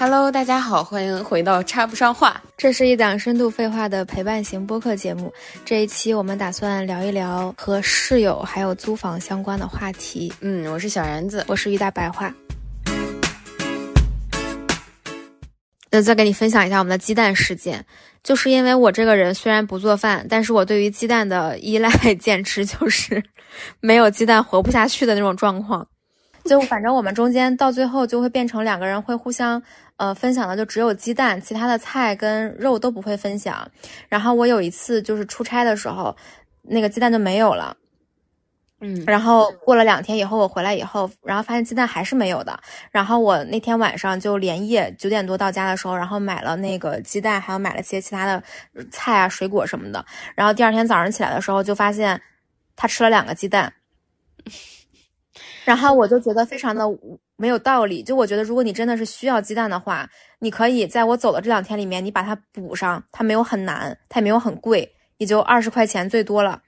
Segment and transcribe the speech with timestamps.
[0.00, 2.40] Hello，大家好，欢迎回到插不上话。
[2.56, 5.32] 这是一档深度废话的陪伴型播客节目。
[5.64, 10.32] 这一期我们打算聊一聊和室友还有租房相关的话题。
[10.40, 12.32] 嗯，我是小然子，我是于大白话。
[15.90, 17.84] 那再给你分享一下我们的鸡蛋事件，
[18.22, 23.20] 就是因为我这个人虽然不做饭，但是我对于鸡蛋的依赖 简直就是
[23.80, 25.84] 没有鸡蛋活不下去的那种状况。
[26.44, 29.62] 就反正我们中间到最后就会变成两个人会互相
[29.98, 33.70] 呃分享的，就只有鸡蛋，其他的菜跟肉都不会分享。
[34.08, 36.16] 然后我有一次就是出差的时候，
[36.62, 37.76] 那个鸡蛋就没有了。
[38.80, 42.60] 嗯，然后过了两天以后，我回来以后，然后发现鸡蛋还是没有的。
[42.92, 48.40] 然后我那天晚上就连夜九点多到家的时候，然后买了那个鸡蛋，还有买了些其他的
[48.92, 50.06] 菜啊、水果什么的。
[50.36, 52.20] 然后第二天早上起来的时候，就发现
[52.76, 53.72] 他吃了两个鸡蛋。
[55.68, 56.82] 然后我就觉得非常的
[57.36, 58.02] 没有道理。
[58.02, 66.62] 就我觉得，如果你真的是需要鸡蛋的话，你可以在我走的这两天里面，你把它补上，它没有很难，它也没有很贵，也就二十块钱最多了。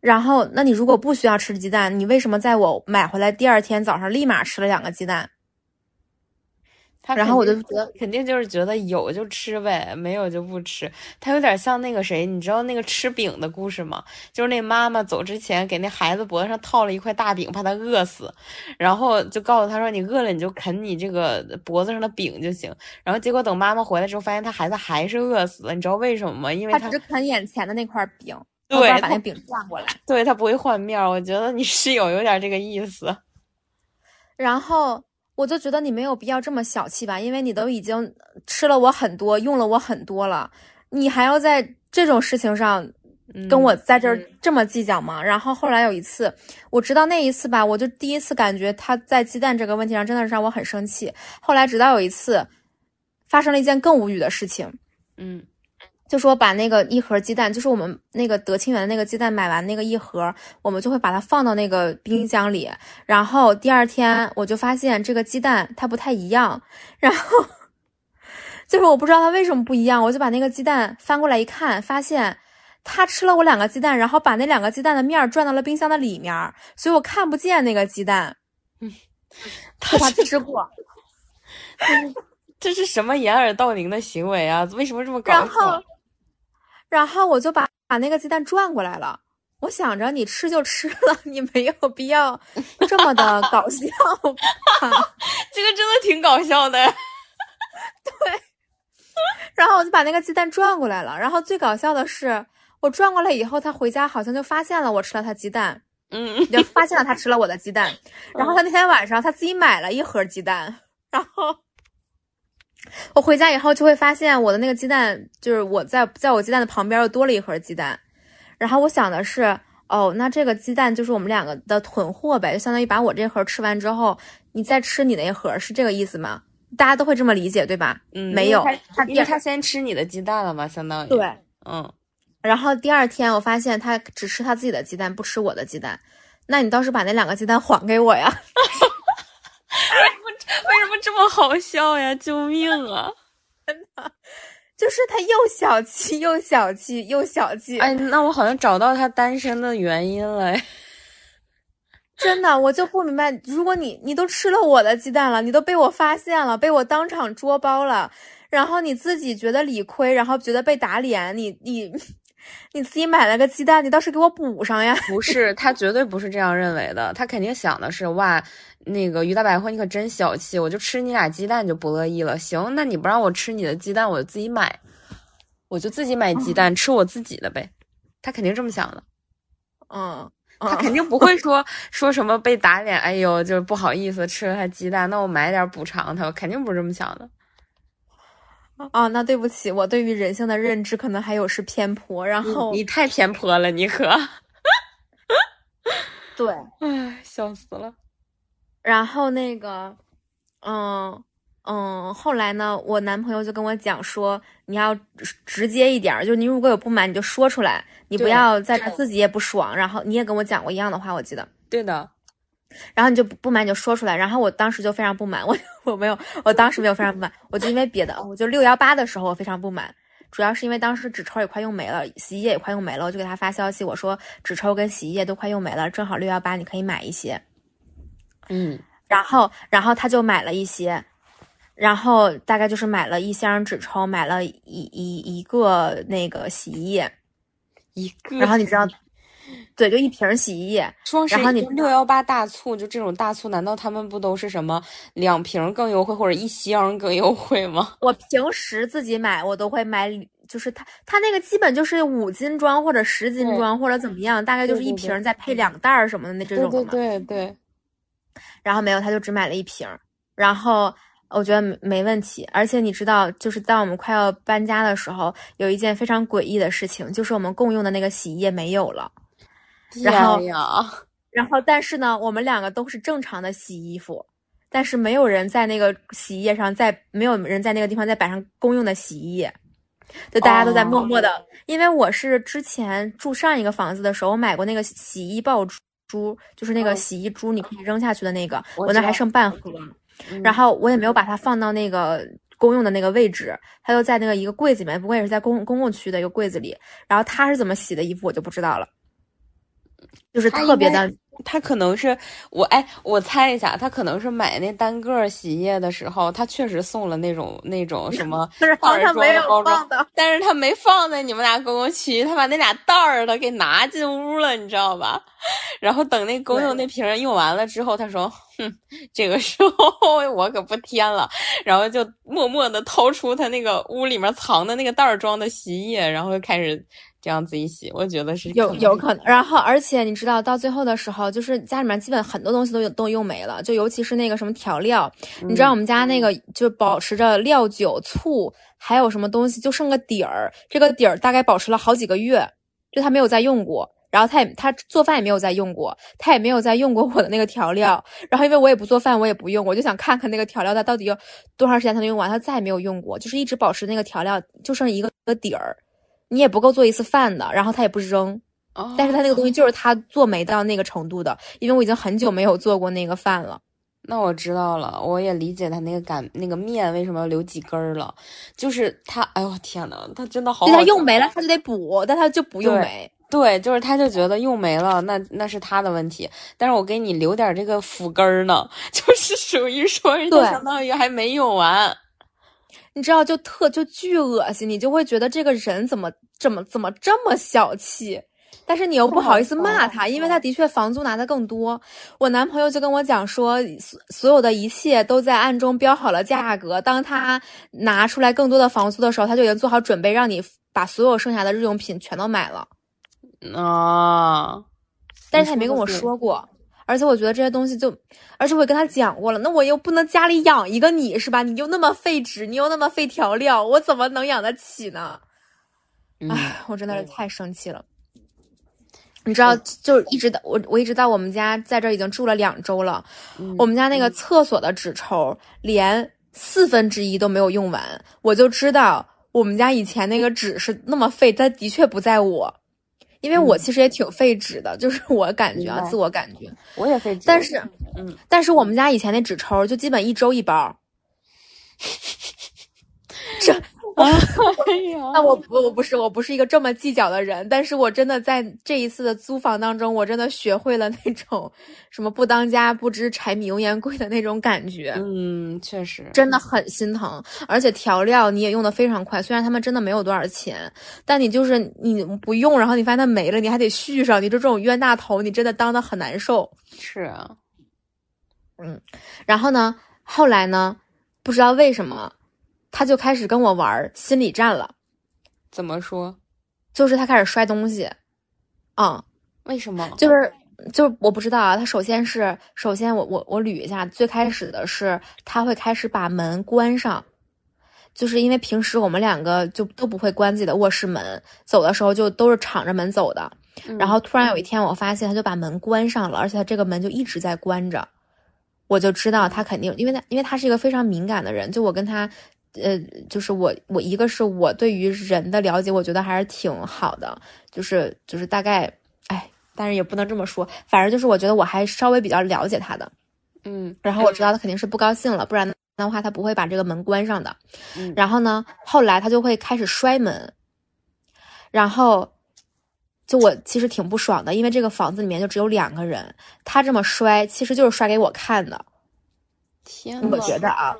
[0.00, 5.30] 然后，那你如果不需要吃鸡蛋，你为什么在我买回来第二天早上立马吃了两个鸡蛋？
[7.06, 10.90] 然后我就觉得肯定就是觉得有就吃呗，没有就不吃。
[11.18, 14.04] 他有点像那个谁，你知道那个吃饼的故事吗？
[14.30, 18.30] 就是那妈妈走之前给那孩子脖子上套了一块大饼，怕他饿死，
[18.76, 25.74] 然后就告诉他说：“你饿了你就啃你这个脖子上的饼就行。”然后结果等妈妈回来之后，发现他孩子还是饿死了。
[25.74, 26.52] 你知道为什么吗？
[26.52, 28.38] 因为他只啃眼前的那块饼。
[28.68, 29.86] 对，把那饼转过来。
[30.06, 33.16] 对他不会换面，我觉得你室友有点这个意思。
[34.36, 35.02] 然后
[35.38, 38.12] 我就觉得你没有必要这么小气吧，因为你都已经
[38.44, 40.50] 吃了我很多，用了我很多了，
[40.90, 42.84] 你还要在这种事情上
[43.48, 45.22] 跟我在这儿这么计较吗？
[45.22, 46.34] 然后后来有一次，
[46.70, 51.12] 我直到那一次吧，我就第一次感觉他在鸡蛋这个问题上真的是让我很生气。
[51.40, 52.44] 后来直到有一次，
[53.28, 54.68] 发生了一件更无语的事情。
[55.18, 55.40] 嗯。
[56.08, 62.68] 就说把那个一盒鸡蛋，就是我们那个德清园的那个鸡蛋买完那个一盒，我们就会把它放到那个冰箱里。
[63.04, 66.60] 然后第二天我就发现这个鸡蛋它不太一样，
[66.98, 67.44] 然后
[68.66, 72.38] 就是我不知道它为什么不一样，我就把那个鸡蛋翻过来一看，发现
[72.82, 76.34] 它吃了我两个鸡蛋，然后把那两个鸡蛋的面转到了冰箱的里面，
[76.74, 78.36] 所以我看不见那个鸡蛋。
[78.80, 78.90] 嗯，
[79.78, 80.68] 他吃过。
[82.60, 84.64] 这是什么掩耳盗铃的行为啊？
[84.72, 85.38] 为什么这么搞笑？
[85.38, 85.82] 然后
[87.28, 89.20] 我就把把那个鸡蛋转过来了，
[89.60, 92.40] 我想着你吃就吃了， 你没有必要
[92.88, 93.78] 这么的 搞笑。
[95.52, 96.78] 这个真的挺搞笑的。
[98.04, 98.42] 对。
[99.54, 102.46] 然后我就把那个鸡蛋转过来了，然后最搞笑的是，
[102.80, 107.92] 我转过来以后，他回家好像就发现了我吃了他鸡蛋，嗯，就发现了他吃了我的鸡蛋。
[108.34, 111.58] 然后他那天晚上他自己买了一盒鸡蛋，然后。
[113.14, 117.98] 我回家以后就会发现我的那个鸡蛋，就是我在在我鸡蛋的旁边又多了一盒鸡蛋，
[118.58, 124.18] 然后我想的是，哦，那这个鸡蛋就是我们两个的囤货呗，就相当于把我这盒吃完之后，
[124.52, 126.42] 你再吃你那一盒，是这个意思吗？
[126.76, 127.98] 大家都会这么理解对吧？
[128.12, 128.62] 嗯，没有，
[128.94, 131.32] 他因为他先吃你的鸡蛋了嘛，相当于对，
[131.64, 131.90] 嗯，
[132.42, 135.98] 然后第二天我发现他只吃他自己的鸡蛋，不吃我的鸡蛋，
[136.46, 138.30] 那你倒是把那两个鸡蛋还给我呀。
[140.68, 142.14] 为什么这么好笑呀？
[142.14, 143.10] 救命啊！
[143.66, 144.12] 真的，
[144.76, 147.78] 就是他又小气又小气又小气。
[147.78, 150.54] 哎，那我好像找到他单身的原因了。
[152.16, 158.10] 真的，我就不明白，如果你你都吃了我的鸡蛋了，你都被我发现了，被我当场捉包了，
[158.50, 161.92] 然后你自己觉得理亏，然后觉得被打脸，你你
[162.72, 164.94] 你自己买了个鸡蛋，你倒是给我补上呀！
[165.08, 168.42] 不是，他绝对不是这样认为的，他肯定想的是哇。
[168.84, 170.58] 那个于大百货，你可真小气！
[170.58, 172.38] 我就吃你俩鸡蛋就不乐意了。
[172.38, 174.78] 行，那你不让我吃你的鸡蛋，我就自己买，
[175.68, 177.68] 我就自己买鸡蛋吃我自己的呗。
[178.22, 179.02] 他肯定这么想的。
[179.94, 182.98] 嗯，他肯定不会说说什么被打脸。
[182.98, 186.32] 哎呦，就是不好意思吃了他鸡蛋，那我买点补偿他。
[186.32, 187.28] 肯定不是这么想的。
[188.92, 192.26] 啊，那对不起，我对于人性的认知可能还有是偏颇。
[192.26, 194.08] 然后你太偏颇了，你可。
[196.36, 197.92] 对，唉，笑死了。
[198.82, 199.96] 然后那个，
[200.60, 201.22] 嗯
[201.64, 204.96] 嗯，后来呢，我男朋友就跟我讲说，你要
[205.44, 209.76] 直接一点，就是你如果有不满，你就说出来，你不要在这自己也不爽。
[209.76, 211.46] 然后你也跟我讲过一样的话，我记得。
[211.68, 212.08] 对的。
[212.94, 214.16] 然后你就不不满你就说出来。
[214.16, 219.94] 然后我当时就非常不满， 我我没有，我当时没有非常不满，我就因为别的，我就六幺八的时候我非常不满，
[220.30, 227.40] 主要是因为当时纸抽也快用没了，洗衣液也快用没了，我就给他发消息，我说纸抽跟洗衣液都快用没了，正好六幺八你可以买一些。
[228.50, 231.04] 嗯，然后，然后他就买了一些，
[231.74, 237.12] 然后大概就是买了一箱纸抽，买了一一一个那个洗衣液，
[237.94, 238.38] 一个。
[238.38, 238.86] 然后你知道，
[239.76, 240.92] 对，就一瓶洗衣液。
[241.04, 244.82] 双十然后你一六幺八大促，就这种大促，难道他们不都是什么
[245.14, 247.94] 两瓶更优惠，或者一箱更优惠吗？
[248.02, 250.10] 我平时自己买，我都会买，
[250.48, 256.90] 就是它它那个基本就是五斤装或者十斤装或者怎么样，大概就是一瓶再配两袋儿什么的那这种的对嘛。
[256.90, 257.56] 对对对，
[258.62, 260.00] 然后没有，他就只买了一瓶儿，
[260.34, 260.92] 然后
[261.30, 262.48] 我觉得没没问题。
[262.52, 269.10] 而且你知道，就是当我们快要搬家的时候，有一件非常诡异的事情，就是我们共用的那个洗衣液没有了。
[270.02, 270.40] 然后，
[271.30, 274.24] 然后，但是呢，我们两个都是正常的洗衣服，
[274.70, 279.52] 但是没有人在那个洗衣液上在没有人在那个地方再摆上公用的洗衣液，
[280.30, 281.30] 就大家都在默默的。
[281.66, 285.66] 因为我是之前住上一个房子的时候，我买过那个洗衣爆
[286.06, 289.72] 珠，就是那个嗯洗衣珠，你可以扔下去的那个，我那还剩半盒，
[290.30, 292.26] 嗯然后我也没有把它放到那个。
[292.60, 296.76] 公用的那个位置，它就在那个一个柜子里面，不过也是在公公共区的一个柜子里。
[297.06, 298.88] 然后他是怎么洗的衣服，我就不知道了，
[300.32, 301.12] 就是特别的
[301.44, 302.16] 他可能是
[302.50, 315.22] 我哎，我猜一下，他可能是买那单个洗衣液的时候，他确实送了那种那种什么 然袋儿装后他没有的包装放的，但是他没放在你们俩公共区，他把那俩袋儿的给拿进屋了，你知道吧？
[315.80, 318.28] 然后等那公用那瓶用完了之后，他说
[318.58, 318.72] ：“哼，
[319.14, 321.28] 这个时候 我可不添了。”
[321.64, 326.84] 然后就默默的掏出他那个屋里面藏的那个袋儿装的洗衣液，然后就开始
[327.20, 327.90] 这样子一洗。
[327.94, 335.10] 我觉得是有有可能，然后而且你知道，到最后的时候，就是家里面基本很多东西都有都用没了，就尤其是那个什么调料，
[335.42, 342.48] 你知道我们家那个就保持着料酒、醋，还有什么东西，就剩个底儿，这个底儿大概保持了好几个月，
[342.92, 343.88] 就他没有再用过。
[344.10, 348.02] 然后他也他做饭也没有再用过，他也没有再用过我的那个调料。
[348.30, 351.14] 然后因为我也不做饭，我也不用，我就想看看那个调料它到底要
[351.58, 352.26] 多长时间才能用完。
[352.26, 355.76] 他再也没有用过，就是一直保持那个调料就剩一个个底儿，
[356.28, 357.50] 你也不够做一次饭的。
[357.52, 358.40] 然后他也不扔，
[358.74, 363.58] 哦但是他那个东西就是他做没到那个程度的，因为我已经很久没有做过那个饭了。
[364.02, 368.14] 那我知道了，我也理解他那个擀那个面为什么要留几根儿了，
[368.56, 373.12] 就是他，哎呦天呐，他真的好就好他用没了，他就得补，但他就不用对没。
[373.30, 376.26] 对，就是他就觉得用没了，那那是他的问题。
[376.56, 381.94] 但是我给你留点这个腐根儿呢， 就是属于说人家对相当于还没用完。
[382.98, 388.20] 你知道，就特就巨恶心，你就会觉得这个人怎么怎么怎么这么小气，
[388.66, 391.80] 但是你又不好意思骂他，因为他的确房租拿的更多。
[392.18, 397.40] 我男朋友就跟我讲说，所所有的一切都在暗中标好了价格，当他
[397.70, 400.42] 拿出来更多的房租的时候，他就已经做好准备，让你
[400.72, 402.66] 把所有剩下的日用品全都买了。
[403.54, 404.60] 啊，
[405.30, 406.48] 但是他也没跟我说过。
[406.88, 407.94] 而且我觉得这些东西就，
[408.38, 411.42] 而且我也跟他讲过了，那我又不能家里养一个你是吧？
[411.42, 415.20] 你又那么费纸，你又那么费调料，我怎么能养得起呢？
[416.20, 417.84] 嗯，唉，我真的是太生气了。
[419.24, 423.04] 你知道，就是一直到我，我一直到我们家在这已经住了两周了，
[423.38, 427.82] 嗯我们家那个厕所的纸抽连四分之一都没有用完，
[428.22, 432.54] 我就知道我们家以前那个纸是那么费，它的确不在我，
[433.20, 436.50] 因为我嗯其实也挺费纸的，就是 我感觉啊，自我感觉。
[436.76, 437.60] 我也费纸，但是，
[437.96, 440.78] 嗯，但是我们家以前那纸抽就基本一周一包。
[443.40, 443.52] 这
[445.12, 451.50] 那我不我不是我不是一个这么计较的人，但是我真的在这一次的租房当中，我真的学会了那种
[451.90, 457.22] 什么不当家不知柴米油盐贵的那种感觉，嗯，确实，真的很心疼。
[457.46, 460.72] 而且调料你也用的非常快，虽然他们真的没有多少钱，
[461.04, 466.48] 但你就是你不用，然后你发现它没了，你还得续上，你就这种冤大头，你真的当的很难受。
[466.78, 467.30] 是啊，
[469.26, 470.76] 然后呢，后来呢，
[471.22, 472.12] 不知道为什么，
[472.70, 474.74] 他就开始跟我玩心理战了，
[475.50, 476.16] 怎么说？
[476.72, 477.90] 就是他开始摔东西，
[478.74, 479.02] 啊、
[479.44, 479.88] 为什么？
[479.96, 480.32] 就是
[480.72, 481.56] 就是我不知道啊。
[481.56, 487.04] 他首先是首先我我我捋一下，最开始的是他会开始把门关上，
[487.94, 493.30] 就是因为平时我们两个就都不会关自己的卧室门，走的时候就都是敞着门走的。
[493.66, 497.88] 嗯然后突然有一天，我发现他就把门关上了，而且他这个门就一直在关着，
[498.68, 502.08] 我就知道他肯定，因为他因为他是一个非常敏感的人，就我跟他，
[502.54, 502.78] 呃，
[503.08, 508.72] 就是我我一个是我对于人的了解，我觉得还是挺好的，就是就是大概，
[509.08, 512.90] 哎，但是也不能这么说，反正就是我觉得我还稍微比较了解他的，
[513.44, 517.36] 嗯然后我知道他肯定是不高兴了，不然的话他不会把这个门关上的。
[517.76, 520.32] 嗯，然后呢，后来他就会开始摔门，
[521.50, 522.10] 然后
[523.06, 526.14] 就我其实挺不爽的，因为这个房子里面就只有两个人，
[526.44, 528.64] 他这么摔其实就是摔给我看的，
[529.64, 530.74] 天呐，我觉得啊。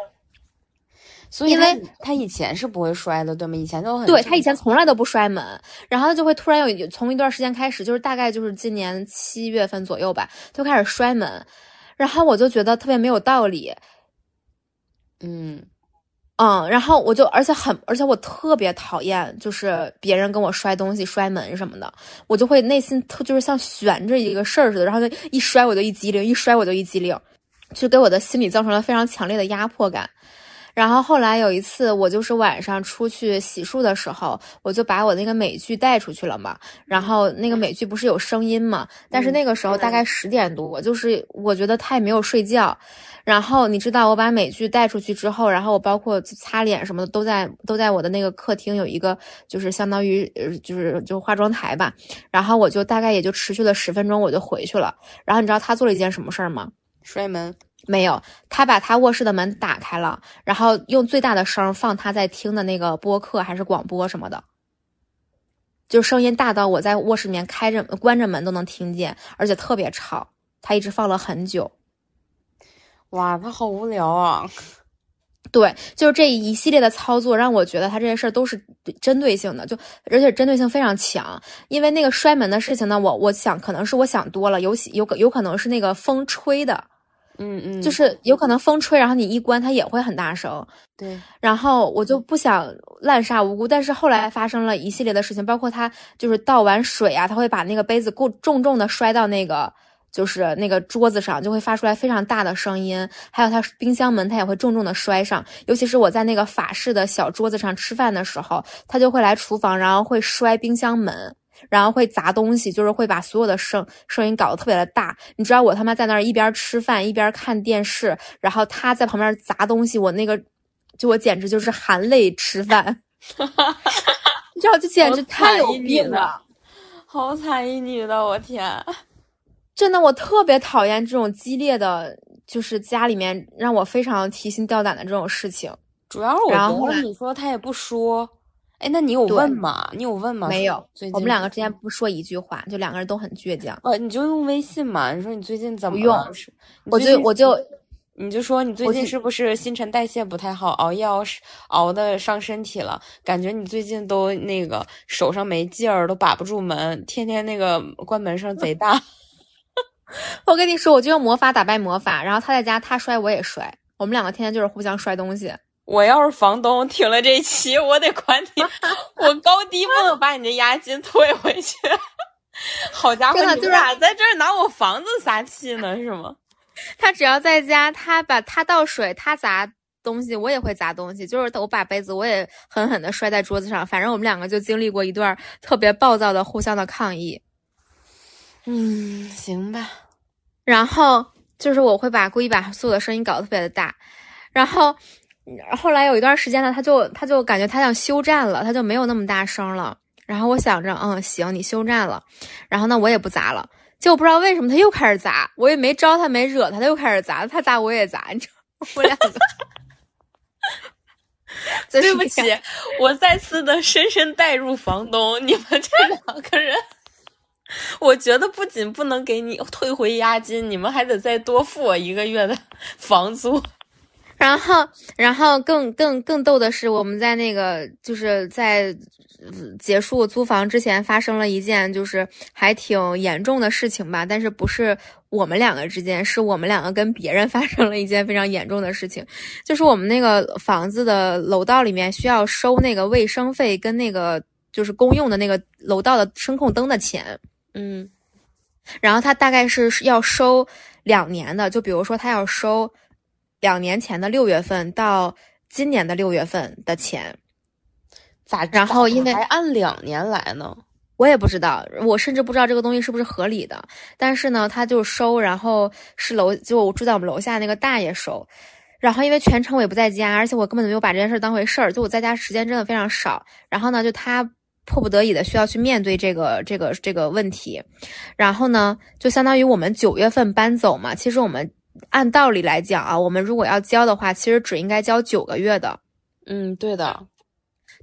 [1.31, 3.57] 所以因为他他以前是不会摔的，对吗？
[3.57, 5.45] 以前都很对他以前从来都不摔门，
[5.89, 11.45] 然后就会突然有从一段时间开始，就是大概就是今年七月份左右吧，就开始摔门，
[11.97, 13.73] 然后我就觉得特别没有道理，
[15.21, 15.63] 嗯
[16.37, 21.93] 嗯，然后我就而且很而且我特别讨厌就是别人跟我摔东西、摔门什么的，
[22.27, 27.19] 我就会内心特就是像悬着一个事儿似的，然后就一摔我就一激灵，一摔我就一激灵，
[27.75, 30.09] 就给我的心理造成了非常强烈的压迫感。
[30.79, 36.57] 然后后来有一次，我就是晚上出去洗漱的时候，我就把我那个美剧带出去了嘛。
[36.87, 38.87] 然后那个美剧不是有声音嘛？
[39.11, 42.79] 但是那个时候大概十点多，就是我觉得他也没有睡觉。
[43.25, 49.19] 然后你知道，我把美剧带出去之后，然后我包括擦脸什么的都在都在我的那个客厅有一个
[49.49, 51.93] 就是相当于呃就是就化妆台吧。
[52.31, 54.95] 然后我就大概也就持续了十分钟，我就回去了。
[55.25, 56.71] 然后你知道他做了一件什么事儿吗？
[57.03, 57.53] 摔门。
[57.87, 64.45] 没有，他把他卧室的门打开了，然后用最大的声放他在听的那个播客还是广播什么的，
[65.89, 70.29] 就声音大到我在卧室里面开着关着门都能听见，而且特别吵。
[70.61, 71.71] 他一直放了很久。
[73.11, 74.45] 哇，他好无聊啊！
[75.51, 78.63] 对，就是这一系列的操作让我觉得他这些事儿都是
[79.01, 79.79] 针对性的，就
[80.11, 81.41] 而且针对性非常强。
[81.69, 86.85] 因为那个摔门的事情呢，我我想可能是我想多了，有有有可能是那个风吹的。
[87.39, 90.67] 嗯嗯，就是有可能风吹，然后你一关它也会很大声。
[90.97, 92.67] 对，然后我就不想
[93.01, 99.73] 滥杀无辜，但是后来发生了一系列的事情，包括他就是倒完水啊，他会把那个杯子过重重的摔到那个
[100.11, 103.09] 就是那个桌子上，就会发出来非常大的声音。
[103.31, 111.33] 还有他冰箱门，他也会重重的摔上，尤其是我在那个法式的小桌子上吃饭的时候，他就会来厨房，然后会摔冰箱门。
[111.69, 115.17] 然后会砸东西，就是会把所有的声声音搞得特别的大。
[115.37, 120.41] 你知道我他妈在那儿一边吃饭一边看电视，然后他在旁边砸东西，我那个
[120.97, 123.03] 就我简直就是含泪吃饭。
[123.39, 126.43] 你知道这简直太有病了，
[127.07, 128.85] 好惨一女的，我天！
[129.75, 135.73] 真的，我特别讨厌这种激烈的，就是家里面让我非常提心吊胆的这种事情。
[136.09, 138.29] 主要是我觉得你说他也不说。
[138.79, 139.91] 哎，那你有问吗？
[139.93, 140.49] 你有问吗？
[140.49, 140.75] 没有，
[141.13, 143.79] 我们两个之间不说一句话，就两个人都很倔强。
[143.83, 145.13] 呃，你就用微信嘛。
[145.13, 146.17] 你说你最近怎么用？
[146.85, 147.59] 我就我就
[148.15, 151.25] 你就说你最近是不是新陈代谢不太好，熬夜熬
[151.69, 153.01] 熬的伤身体了？
[153.25, 159.01] 感觉你最近都那个手上没劲儿，都把不住门，天天那个关门声贼大。
[160.47, 165.53] 我跟你说，我就用魔法打败魔法，然后他在家他摔我也摔，我们两个天天就是互相摔东西。
[165.89, 168.63] 我要是房东，听了这期，我得管你，
[169.17, 171.77] 我高低不能 把你的押金退回去。
[172.93, 176.37] 好家伙，你俩在这儿拿我房子撒气呢，是吗？
[176.99, 179.67] 他只要在家，他把他倒水，他砸
[180.03, 181.27] 东西，我也会砸东西。
[181.27, 183.87] 就是我把杯子，我也狠狠的摔在桌子上。
[183.87, 187.41] 反正我们两个就经历过一段特别暴躁的互相的抗议。
[188.67, 189.89] 嗯，行吧。
[190.67, 191.25] 然后
[191.59, 193.97] 就是我会把故意把所有的声音搞得特别的大，
[194.53, 194.95] 然后。
[195.77, 199.97] 后来有一段时间呢，他就他就感觉他想休战了，他就没有那么大声了。
[200.27, 202.23] 然后我想着，嗯，行，你休战了。
[202.69, 203.69] 然后呢，我也不砸了。
[203.99, 207.47] 结果不知道为什么他又开始砸，我也没招他，没惹他，他又开始砸。
[207.47, 209.33] 他砸我也砸，你知道我两个。
[211.91, 212.43] 对不起，
[213.01, 216.77] 我再次的深深带入房东，你们这两个人，
[217.99, 222.57] 我觉得不仅不能给你退回押金，你们还得再多付我一个月的
[222.99, 223.61] 房租。
[224.39, 228.97] 然后，然后更更更逗的是，我们在那个就是在
[229.81, 234.25] 结束租房之前，发生了一件就是还挺严重的事情吧。
[234.25, 234.97] 但是不是
[235.29, 239.27] 我们两个之间，是我们两个跟别人 发生了一件非常严重的事情，
[239.65, 244.41] 就是我们那个房子的楼道里面需要收那个卫生费跟那个
[244.73, 247.37] 就是公用的那个楼道的声控灯的钱。
[247.75, 248.09] 嗯，
[249.01, 250.67] 然后他大概是要收
[251.03, 252.89] 两年的，就比如说他要收。
[253.61, 255.35] 两年前的六月份到
[255.69, 257.37] 今年的六月份的钱，
[258.47, 258.65] 咋？
[258.71, 260.77] 然后因为还按两年来呢？
[261.17, 263.83] 我也不知道，我甚至不知道这个东西是不是合理的。
[264.17, 268.47] 但是呢，他就收，然后是楼就我住在我们楼下那个大爷收。
[269.01, 273.45] 然后因为全程我也不在家，而且我根本就没有把这件事当回事儿，就我在家时间真的非常少。
[273.69, 274.49] 然后呢，就他
[274.85, 277.83] 迫不得已的需要去面对这个这个这个问题。
[278.37, 281.69] 然后呢，就相当于我们九月份搬走嘛，其实我们。
[282.11, 285.99] 按道理来讲啊，我们如果要交的话，其实只应该交九个月的。
[286.47, 287.27] 嗯，对的。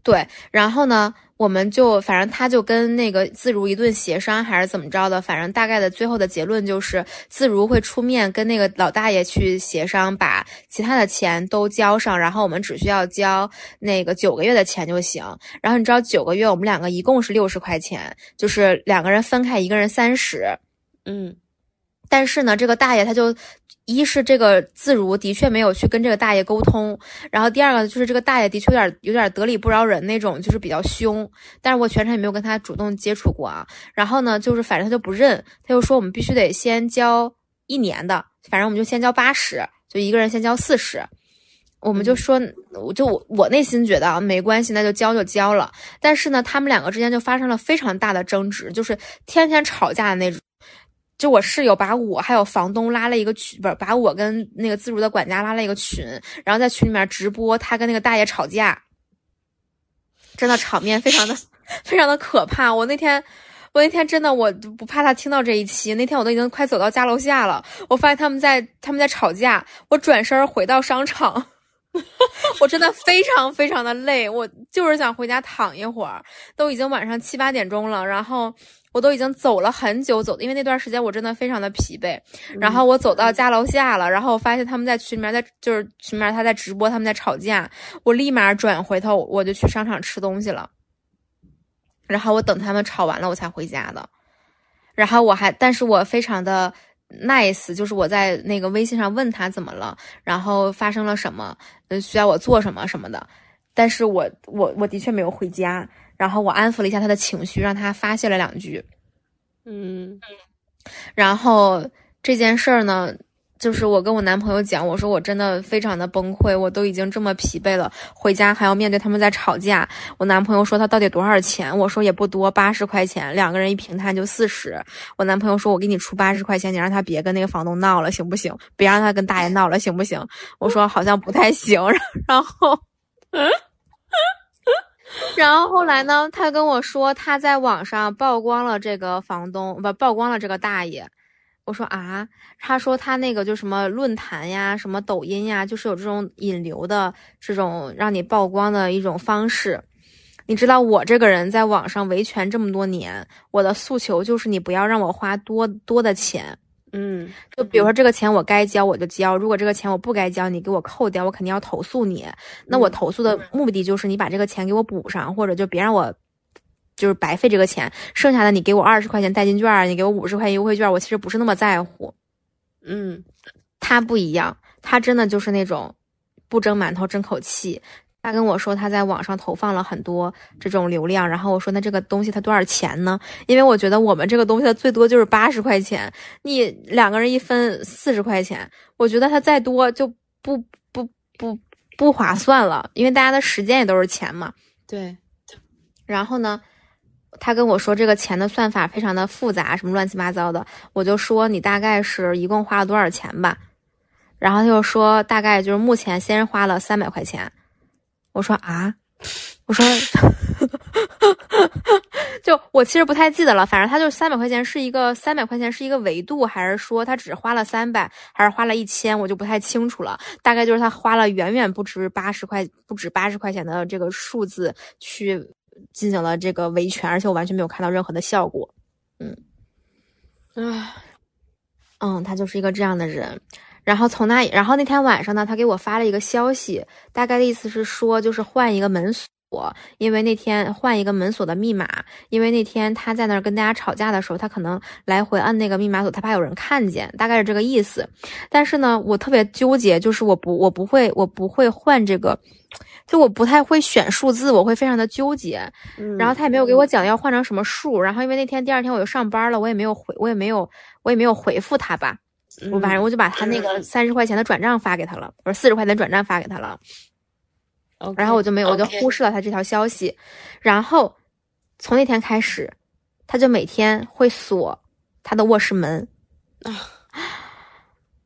[0.03, 13.49] 对，然后呢，我们就反正他就跟那个自如一顿协商，还是怎么着的，反正大概的最后的结论就是自如会出面跟那个老大爷去协商，把其他的钱都交上，然后我们只需要交
[13.79, 15.23] 那个九个月的钱就行。
[15.59, 20.55] 然后你知道九个月我们两个一共是六十块钱，就是两个人分开，一个人三十。
[21.05, 21.35] 嗯
[22.07, 23.35] 但是呢，这个大爷他就
[23.85, 26.97] 一是这个自如的确没有去跟这个大爷沟通，
[27.31, 31.29] 然后第二个就是这个大爷的确有点有点得理不饶人那种，就是比较凶。
[31.61, 33.65] 但是我全程也没有跟他主动接触过啊。
[33.93, 37.31] 然后呢，就是反正他就不认，他就说我们必须得先交
[37.67, 41.03] 一年的，反正我们就先交八十，就一个人先交四十。
[41.81, 42.41] 我们就说，
[42.73, 45.71] 我就我我内心觉得啊，没关系，那就交就交了。
[46.01, 50.39] 但是呢，他们两个之间就发生了非常大的争执，就是天天吵架的那种。
[51.17, 56.05] 就我室友把我还有房东拉了一个群，不是把我跟那个自如的管家拉了一个群，
[56.43, 58.77] 然后在群里面直播他跟那个大爷吵架，
[60.35, 61.33] 真的场面非常的
[61.85, 62.73] 非常的可怕。
[62.73, 63.23] 我那天
[63.71, 71.45] 我那天真的我不怕他听到这一期，那天我都已经快走到家楼下了，我发现他们在他们在吵架，我转身回到商场，
[72.59, 76.21] 我真的非常非常的累，我就是想回家躺一会儿，
[76.57, 78.53] 都已经晚上七八点钟了，然后。
[78.95, 82.17] 我都已经走了很久，走的，因为那段时间我真的非常的疲惫。
[82.61, 87.69] 然后我走到家楼下了，然后我发现他们在群里面在就是群里面他在直播，他们在吵架。
[88.03, 90.69] 我立马转回头，我就去商场吃东西了。
[92.07, 94.07] 然后我等他们吵完了，我才回家的。
[94.93, 96.73] 然后我还，但是我非常的
[97.21, 101.53] nice，就是我在那个微信上问他怎么了，然后发生了什么，
[101.89, 103.27] 嗯，需要我做什么什么的。
[103.73, 105.85] 但是我我我的确没有回家。
[106.17, 108.83] 然后我安抚了一下他的情绪，让他发泄了两句，
[109.65, 110.19] 嗯，
[111.13, 111.83] 然后
[112.21, 113.13] 这件事儿呢，
[113.57, 119.87] 就是我跟我男朋友讲，我说我真的非常的崩溃，我都已经这么疲惫了，回家还要面对他们在吵架。
[120.17, 121.75] 我男朋友说他到底多少钱？
[121.75, 124.79] 我说也不多，八十块钱，两个人一平摊就四十。
[125.17, 128.55] 我男朋友说我给你出八十块钱，你让他别跟那个房东闹了，行不行？
[128.75, 130.23] 别让他跟大爷闹了，行不行？
[130.59, 131.81] 我说好像不太行，
[132.27, 132.79] 然后。
[135.35, 136.29] 然后后来呢？
[136.31, 141.07] 他跟我说他在网上曝光了这个房东，不曝光了这个大爷。
[141.65, 142.27] 我说啊，
[142.59, 149.83] 他说他那个就什么论坛呀、什么抖音呀，就是有这种引流的这种让你曝光的一种方式。
[150.45, 156.57] 你知道我这个人在网上维权这么多年，我的诉求就是你不要让我花多多的钱。
[156.91, 162.25] 嗯，就比如说这个钱我该交我就交，如果这个钱我不该交，你给我扣掉，我肯定要投诉你。
[162.65, 166.13] 那我投诉的目的就是你把这个钱给我补上，或者就别让我
[166.95, 167.91] 就是白费这个钱。
[168.13, 172.13] 剩下的你给我二十块钱代金券，你给我五十块钱优惠券，我其实不是那么在乎。
[172.85, 173.23] 嗯，
[173.79, 175.93] 他不一样，他真的就是那种
[176.47, 177.81] 不争馒头争口气。
[178.25, 183.19] 他跟我说他在网上投放了很多这种流量，然后我说那这个东西它多少钱呢？
[183.45, 186.11] 因为我觉得我们这个东西它最多就是八十块钱，
[186.41, 190.07] 你两个人一分四十块钱，我觉得它再多就
[190.41, 190.57] 不
[190.91, 191.07] 不
[191.37, 191.55] 不
[191.97, 194.51] 不划算了，因为大家的时间也都是钱嘛。
[194.87, 195.15] 对。
[196.07, 196.59] 然后呢，
[197.39, 203.55] 他跟我说这个钱的算法非常的复杂，什么乱七八糟的，我就说你大概是一共花了多少钱吧，
[204.39, 207.51] 然后他就说大概就是目前先花了三百块钱。
[208.35, 208.93] 我说啊，
[209.65, 209.85] 我说，
[212.43, 220.19] 就我其实不太记得了，反正他就三百块钱是一个三百块钱是一个维度，还是说他只花了三百，还是花了一千，我就不太清楚了。
[220.43, 225.41] 大概就是他花了远远不止八十块，不止八十块钱的这个数字去
[225.93, 228.69] 进行了这个维权，而且我完全没有看到任何的效果。
[229.19, 229.33] 嗯，
[230.55, 230.93] 唉，
[231.99, 233.39] 嗯，他就是一个这样的人。
[233.85, 241.87] 然后从那，然后那天晚上呢，他给我发了一个消息，大概的意思是说，就是换一个门锁，因为那天换一个门锁的密码，
[242.29, 248.09] 因为那天他在那儿跟大家吵架的时候，他可能来回按那个密码锁，他怕有人看见，大概是这个意思。
[248.49, 252.37] 但是呢，我特别纠结，就是我不，我不会，我不会换这个，
[253.05, 255.61] 就我不太会选数字，我会非常的纠结。
[256.17, 260.67] 然后他也没有给我讲要换成什么数，然后因为那天第二天我就上班了，我也没有回，我也没有，
[261.03, 262.17] 我也没有回复他吧。
[262.71, 266.79] 我反正我就把他那个三十块钱的转账发给他了，不是四十块钱转账发给他了，
[268.15, 270.15] 然后我就没有，我就忽视了他这条消息。
[270.61, 271.15] 然后
[271.79, 272.71] 从那天开始，
[273.27, 274.77] 他就每天会锁
[275.23, 276.07] 他的卧室门。
[276.63, 276.71] 啊，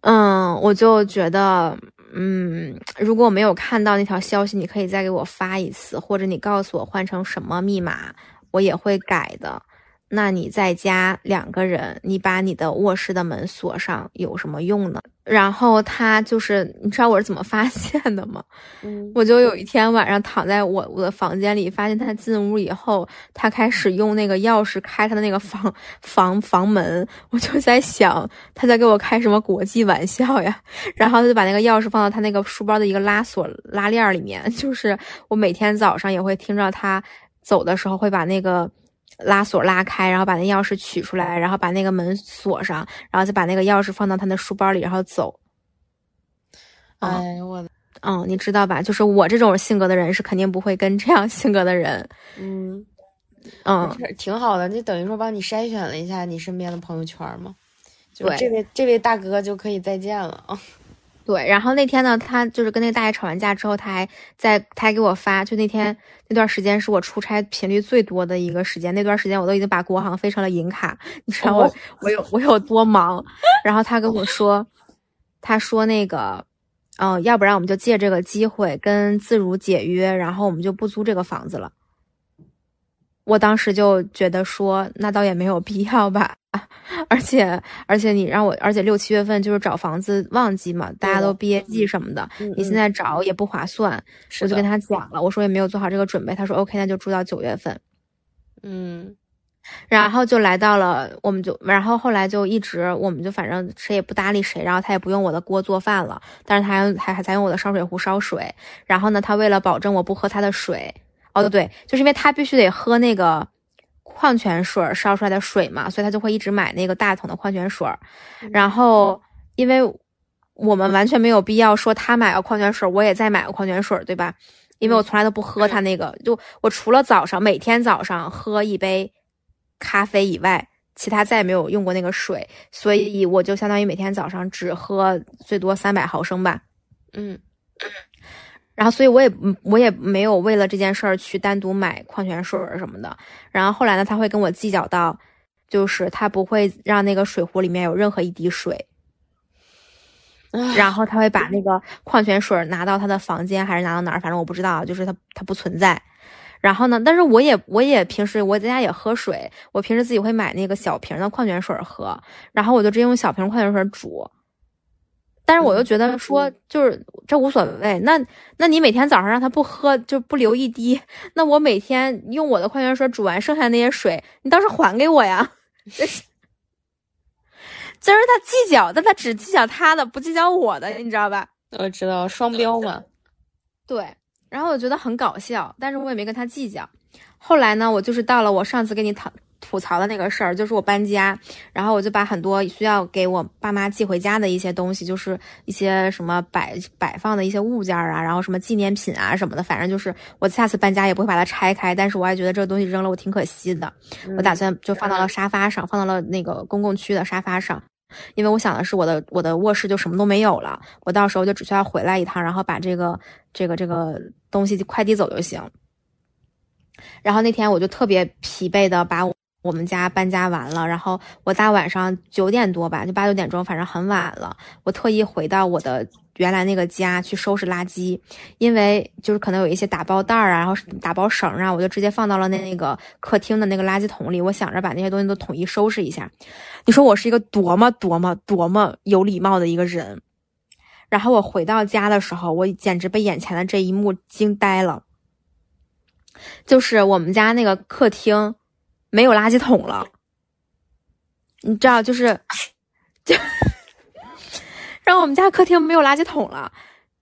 [0.01, 1.77] 嗯，我就觉得，
[2.13, 8.13] 嗯，如果我没有看到那条消息，你可以再给我发一次，或者你告诉我换成什么密码，
[8.51, 9.61] 我也会改的。
[10.09, 14.99] 那你在家两个人，你把你的卧室的门锁上有什么用呢？
[15.23, 18.43] 然后他就是，你知道我是怎么发 现的吗？
[18.81, 30.59] 嗯，我就有一天晚上躺在我我的房间里，发现他进屋以后，他开始用那个钥匙开他的那个房房房门，我就在想他在给我开什么国际玩笑呀？
[30.95, 37.03] 然后他就把那个钥匙放到他那个书包的一个拉锁拉链里面，就是我每天早上也会听着他
[37.43, 38.67] 走的时候会把那个。
[39.17, 45.39] 拉锁拉开，然后把那钥匙取出来，然后把那个门锁上，然后再把那个钥匙放到他的书包里，然后走。
[46.99, 47.69] 哎呦我的，
[48.01, 48.81] 嗯，你知道吧？
[48.81, 52.85] 就是我这种性格的人是肯定不会跟这样性格的人， 嗯，
[53.63, 57.55] 嗯，挺好的，就等于说帮你筛选了一下你身边的朋友圈嘛。
[58.13, 60.59] 就对这位这位大哥就可以再见了啊。
[61.29, 61.47] 对。
[61.47, 65.95] 然后那天呢，他就是跟那个大爷吵完架之后，他还在，他还给我发，就那天
[66.27, 73.23] 那段时间是我出差频率最多的一个时间，那段时间我都已经把国航飞成了银卡，你知道我、哦我有我有多忙。
[73.63, 74.65] 然后他跟我说，
[75.39, 76.43] 他说那个。
[77.01, 81.71] 嗯，要不然我们就借这个机会跟自如解约，然后我们就不租这个房子了。
[83.29, 86.35] 我当时就觉得说，那倒也没有必要吧。
[87.07, 94.03] 而且而且你让我，而且六七月份就是找房子旺季嘛，大家都毕业季什么的，嗯你现在找也不划算。
[94.41, 96.33] 我就跟他讲了，我说也没有做好这个准备。
[96.33, 97.79] 他说 OK，那就住到九月份。
[98.63, 99.15] 嗯
[99.87, 108.51] 然后就来到了，我们就，然后后来就一直，我们就反正谁也不搭理谁，然后他也不用我的锅做饭了，但是他还还还在用我的烧水壶烧水。
[108.85, 110.91] 然后呢，他为了保证我不喝他的水，
[111.45, 113.47] 哦对，就是因为他必须得喝那个
[114.03, 117.87] 矿泉水烧出来的水嘛，所以他就会一直买那个大桶的矿泉水。
[118.51, 119.21] 然后
[119.55, 119.81] 因为
[120.53, 124.33] 我们完全没有必要说他买个矿泉水，我也再买个矿泉水，对吧？
[124.79, 129.11] 因为我从来都不喝他那个，就我除了早上每天早上喝一杯
[129.77, 136.61] 咖啡以外，其他再也没有用过那个水，所以我就相当于每天早上只喝最多三百毫升吧。
[137.13, 137.39] 嗯
[138.79, 139.29] 然后，所以我也
[139.61, 143.17] 我也没有为了这件事儿去单独买矿泉水儿什么的。
[143.51, 145.19] 然后后来呢，他会跟我计较到，
[145.67, 148.87] 就是他不会让那个水壶里面有任何一滴水。
[150.77, 156.01] 然后他会把那个矿泉水拿到他的房间，还是拿到哪儿，反正我不知道，就是他他不存在。
[156.61, 162.17] 然后呢，但是我也我也平时我在家也喝水，我平时自己会买那个小瓶的矿泉水喝，
[162.53, 164.31] 然后我就直接用小瓶矿泉水煮。
[165.49, 167.97] 但是我又觉得说，就是这无所谓。
[168.03, 168.23] 那
[168.57, 171.01] 那你每天早上让他不喝，就不留一滴，
[171.33, 175.49] 那我每天用我的矿泉水煮完剩下那些水，你倒是还给我呀！
[175.89, 175.97] 就
[178.13, 181.47] 是他计较，但他只计较他的，不计较我的，你知道吧？
[181.79, 183.01] 我知道双标嘛。
[183.87, 184.05] 对，
[184.49, 186.87] 然后我觉得很搞笑，但是我也没跟他计较。
[187.39, 189.27] 后来呢，我就是到了我上次跟你吐
[189.59, 191.37] 吐槽的那个事儿，就是我搬家，
[191.73, 203.91] 然后我就把很多需要给我爸妈寄回家的一些东西，就是一些什么摆摆放的一些物件儿啊，然后什么纪念品啊什么的，反正就是我下次搬家也不会把它拆开，但是我还觉得这个东西扔了我挺可惜的，
[204.37, 207.81] 我打算就放到了沙发上，放到了那个公共区的沙发上。
[208.33, 213.19] 因为我想的是我的我的卧室就什么都没有了，我到时候就只需要回来一趟，然后把这个
[213.53, 214.19] 这个这个
[214.49, 215.61] 东西快递走就行。
[217.21, 228.19] 然后那天我就特别疲惫的把我我们家搬家完了，然后我大晚上九点多吧，就八九点钟，反正很晚了，我特意回到我的原来那个家去收拾垃圾，
[228.57, 236.31] 因为就是可能有一些打包袋儿啊，然后打包绳啊，我就直接放到了那那个客厅的那个垃圾桶里，我想着把那些东西都统一收拾一下。
[236.85, 240.21] 你说我是一个多么多么多么有礼貌的一个人。
[241.09, 245.03] 然后我回到家的时候，我简直被眼前的这一幕惊呆了。
[246.65, 248.55] 就是我们家那个客厅
[249.09, 250.05] 没有垃圾桶了，
[251.61, 252.39] 你知道，就是
[253.25, 253.35] 就
[255.03, 256.71] 让我们家客厅没有垃圾桶了，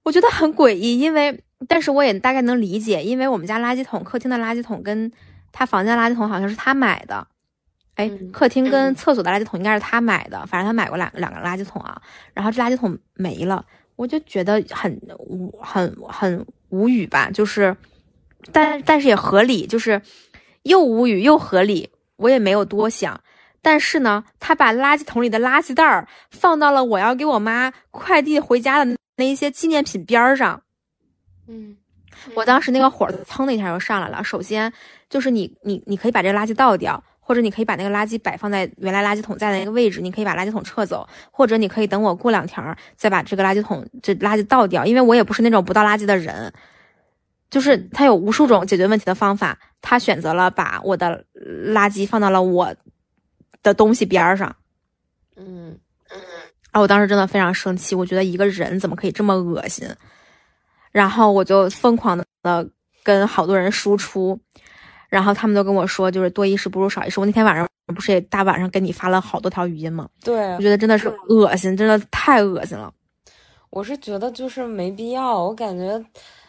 [0.04, 1.00] 我觉得很诡异。
[1.00, 5.12] 因为，但是我也大概能理解，因为我们家垃圾桶，客厅的垃圾桶跟
[5.52, 7.26] 他房间垃圾桶好像是他买的。
[7.96, 12.00] 哎，嗯客厅跟厕所的垃圾桶应该是他买的，反正他买过两两个垃圾桶啊。
[12.34, 17.76] 然后这垃圾桶没了，我就觉得很无很很无语吧，就是，
[18.52, 20.00] 但但是也合理，就是
[20.64, 23.22] 又无语又合理，我也没有多想。
[23.62, 30.62] 但是呢，他把垃圾桶里的垃圾袋儿放到了我要给我妈快递回家的那一些纪念品边儿上。
[31.48, 31.76] 嗯
[32.34, 34.24] 我当时那个火噌的一下就上来了。
[34.24, 34.72] 首先
[35.10, 46.52] 就是你你你可以把这个垃圾倒掉，或者你可以把那个垃圾摆放在原来垃圾桶在的那个位置，你可以把垃圾桶撤走，或者你可以等我过两天再把这个垃圾桶这垃圾倒掉，因为我也不是那种不倒垃圾的人。
[47.50, 52.74] 就是他有无数种解决问题的方法，他选择了把我的垃圾放到了我
[53.64, 54.56] 的东西边儿上。
[55.36, 55.80] 嗯
[56.72, 59.88] 然后我当时真的非常生气，我觉得一个人怎么可以这么恶心？
[60.92, 62.70] 然后我就疯狂的
[63.04, 64.40] 跟好多人输出，
[65.10, 67.20] 然后他们都跟我说，就是多一事不如少一事。
[67.20, 70.08] 我那天晚上不是也大晚上跟你发了好多条语音吗？
[70.24, 72.94] 对，我觉得真的是恶心，真的太恶心了。
[73.70, 76.04] 我是觉得就是没必要，我感觉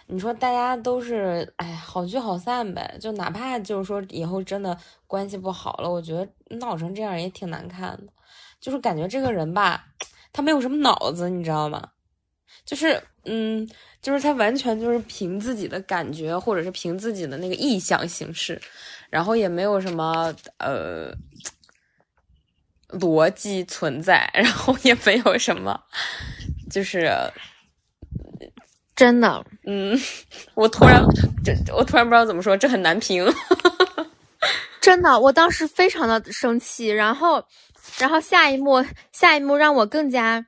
[0.08, 8.12] 你说大家都是哎好聚好散呗，就哪怕就是说以后真的关系不好了，我觉得闹成这样也挺难看的。
[8.60, 9.84] 就是感觉这个人吧，
[10.32, 11.90] 他没有什么脑子，你知道吗？
[12.64, 13.68] 就是嗯，
[14.00, 18.60] 就是他完全就是凭自己的感觉或者是凭自己的那个意向行事，
[19.10, 21.14] 然后也没有什么呃
[22.88, 25.78] 逻辑存在， 然后也没有什么。
[26.70, 27.12] 就是
[28.98, 29.96] 真的，嗯，
[30.54, 31.00] 我突然
[31.44, 33.24] 这我突然不知道怎么说，这很难评。
[34.82, 37.40] 真的，我当时非常的生气，然后，
[37.96, 40.44] 然后下一幕，下一幕让我更加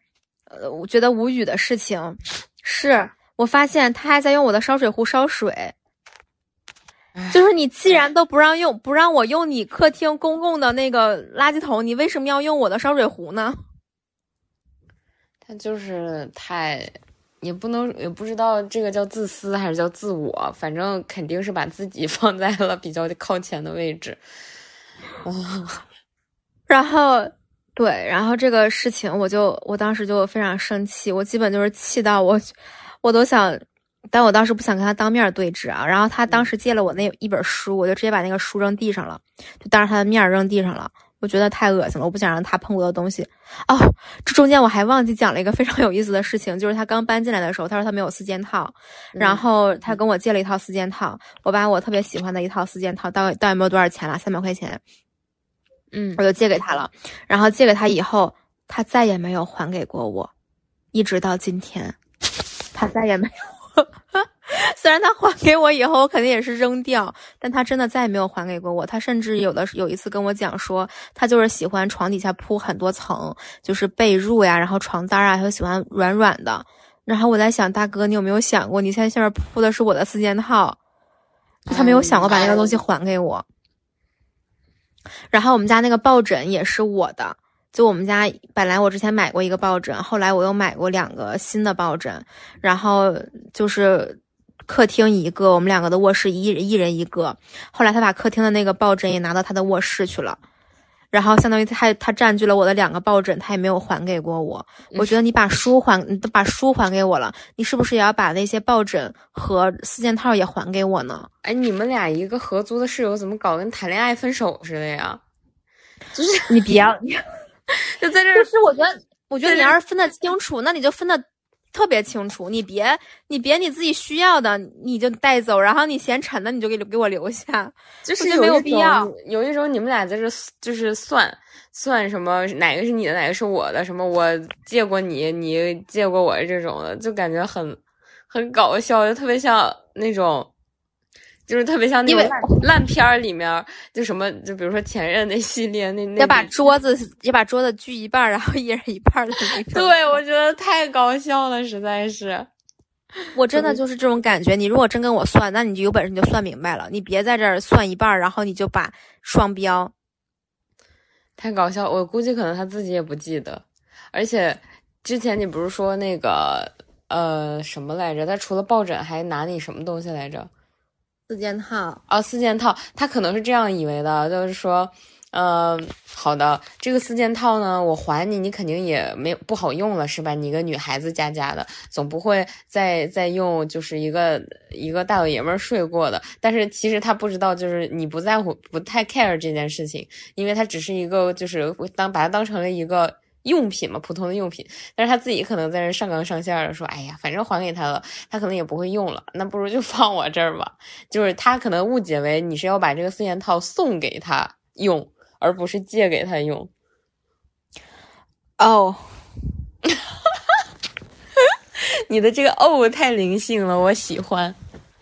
[0.47, 2.17] 呃，我觉得无语的事情
[2.65, 5.73] 是，我发现他还在用我的烧水壶烧水。
[7.33, 13.55] 就是你既然都不让用，不让我用你客厅公共的那个垃圾桶，你为什么要用我的烧水壶呢？
[15.39, 16.89] 他就是太，
[17.41, 24.17] 也不能也不知道这个叫自私还是叫自我，反正肯定是把自己 放在了比较靠前的位置。
[25.25, 25.33] 啊，
[26.67, 27.27] 然后
[27.75, 32.39] 对，然后这个事情我就我当时就非常生气，我基本就是气到我，
[33.01, 33.59] 我都想，
[34.11, 35.87] 但我当时不想跟他当面对质啊。
[35.87, 39.19] 然后他当时借了我那一本书，我就直接把那个书扔地上了，
[39.59, 40.91] 就当着他的面扔地上了。
[41.21, 43.23] 我觉得太恶心了，我不想让他碰我的东西。
[43.69, 43.77] 哦，
[44.25, 48.73] 这中间我还忘记讲了一个非常有意思的事情，就是他刚搬进来的时候，他说他没有四件套，
[49.13, 54.81] 然后他跟我借了一套四件套，我把我特别喜欢的一套四件套，到到底没有多少钱了，三百块钱，
[55.93, 56.91] 嗯，我就借给他了。
[57.27, 58.35] 然后借给他以后，
[58.67, 60.31] 他再也没有还给过我，
[60.93, 61.95] 一直到今天，
[62.73, 63.60] 他再也没有。
[64.77, 68.85] 虽然他还给我以后，我肯定也是扔掉，但他真的再也没有还给过我。
[68.85, 76.65] 他甚至有的有一次跟我讲说，他就是喜欢床底下铺很多层，就是被褥呀，然后床单啊，他喜欢软软的。
[77.05, 80.77] 然后我在想，大哥，你有没有想过，你现在下面铺的是我的四件套？
[81.67, 83.45] 他没有想过把那个东西还给我。
[85.31, 87.37] 然后我们家那个抱枕也是我的，
[87.73, 92.25] 就我们家本来我之前买过一个抱枕，后来我又买过两个新的抱枕，
[92.61, 93.15] 然后
[93.53, 94.21] 就是。
[94.71, 97.37] 客厅一个，我们两个的卧室一一人一个。
[97.73, 100.39] 后来他把客厅的那个抱枕也拿到他的卧室去了，
[101.11, 104.65] 然后相当于他他占据了我的两个抱枕，他也没有还给过我。
[104.93, 111.29] 我觉得你把书还，你都把书还给我了，你是不是也要把那些抱枕和四件套也还给我呢？
[111.43, 115.21] 哎，你们俩一个合租的室友怎么搞跟谈恋爱分手似的呀？
[116.15, 116.81] 就是你别，
[118.01, 121.21] 就在这，就是我觉得，我觉得你要是分得清楚，那你就分得。
[121.73, 127.73] 特别清楚，你别你别你自己需要的你就带走，然后你嫌沉的你就给给我留下，
[128.05, 129.09] 就是没有必要。
[129.27, 130.29] 有一种你们俩在这
[130.61, 131.33] 就是算
[131.73, 134.27] 算什么哪个是你的哪个是我的，什么我
[134.67, 137.77] 借过你，你借过我这种的，就感觉很
[138.27, 140.45] 很搞笑，就特别像那种。
[141.51, 149.83] 就是特别像那种烂烂片儿里面，就什么，就比如说前任那系列，那那要把桌子要把桌子锯一半，然后一人一半的那种。
[149.83, 152.47] 对，我觉得太搞笑了，实在是。
[153.35, 154.55] 我真的就是这种感觉。
[154.55, 158.89] 你如果真跟我算，那你就有本事你就算明白了，你别在这儿算一半，然后你就把
[159.21, 159.93] 双标。
[161.37, 163.61] 太搞笑，我估计可能他自己也不记得。
[164.13, 164.57] 而且
[165.03, 166.71] 之前你不是说那个
[167.09, 168.25] 呃什么来着？
[168.25, 170.49] 他除了抱枕还拿你什么东西来着？
[171.31, 174.91] 四件套哦，四件套，他可能是这样以为的，就是说，
[175.31, 175.81] 嗯，
[176.13, 180.35] 好的，这个四件套呢，我还你，你肯定也没不好用了，是吧？
[180.35, 186.21] 你一个女孩子家家的，总不会再再用，就是一个一个大老爷们儿睡过的。
[186.41, 193.20] 但是其实他不知道，就是你不在乎，不太 care 这件事情，因为他只是一个，就是当把它当成了一个。
[193.45, 200.73] 用品嘛，普通的用品，但是他自己可能在这上纲上线的说，哎呀，反正还给他了，他可能也不会用了，那不如就 放我这儿吧。
[201.11, 206.69] 就是他可能误解为你是要把这个四件套送给他用，而不是借给他用。
[208.59, 208.95] 哦，
[212.09, 214.55] 你的这个哦太灵性了，我喜欢。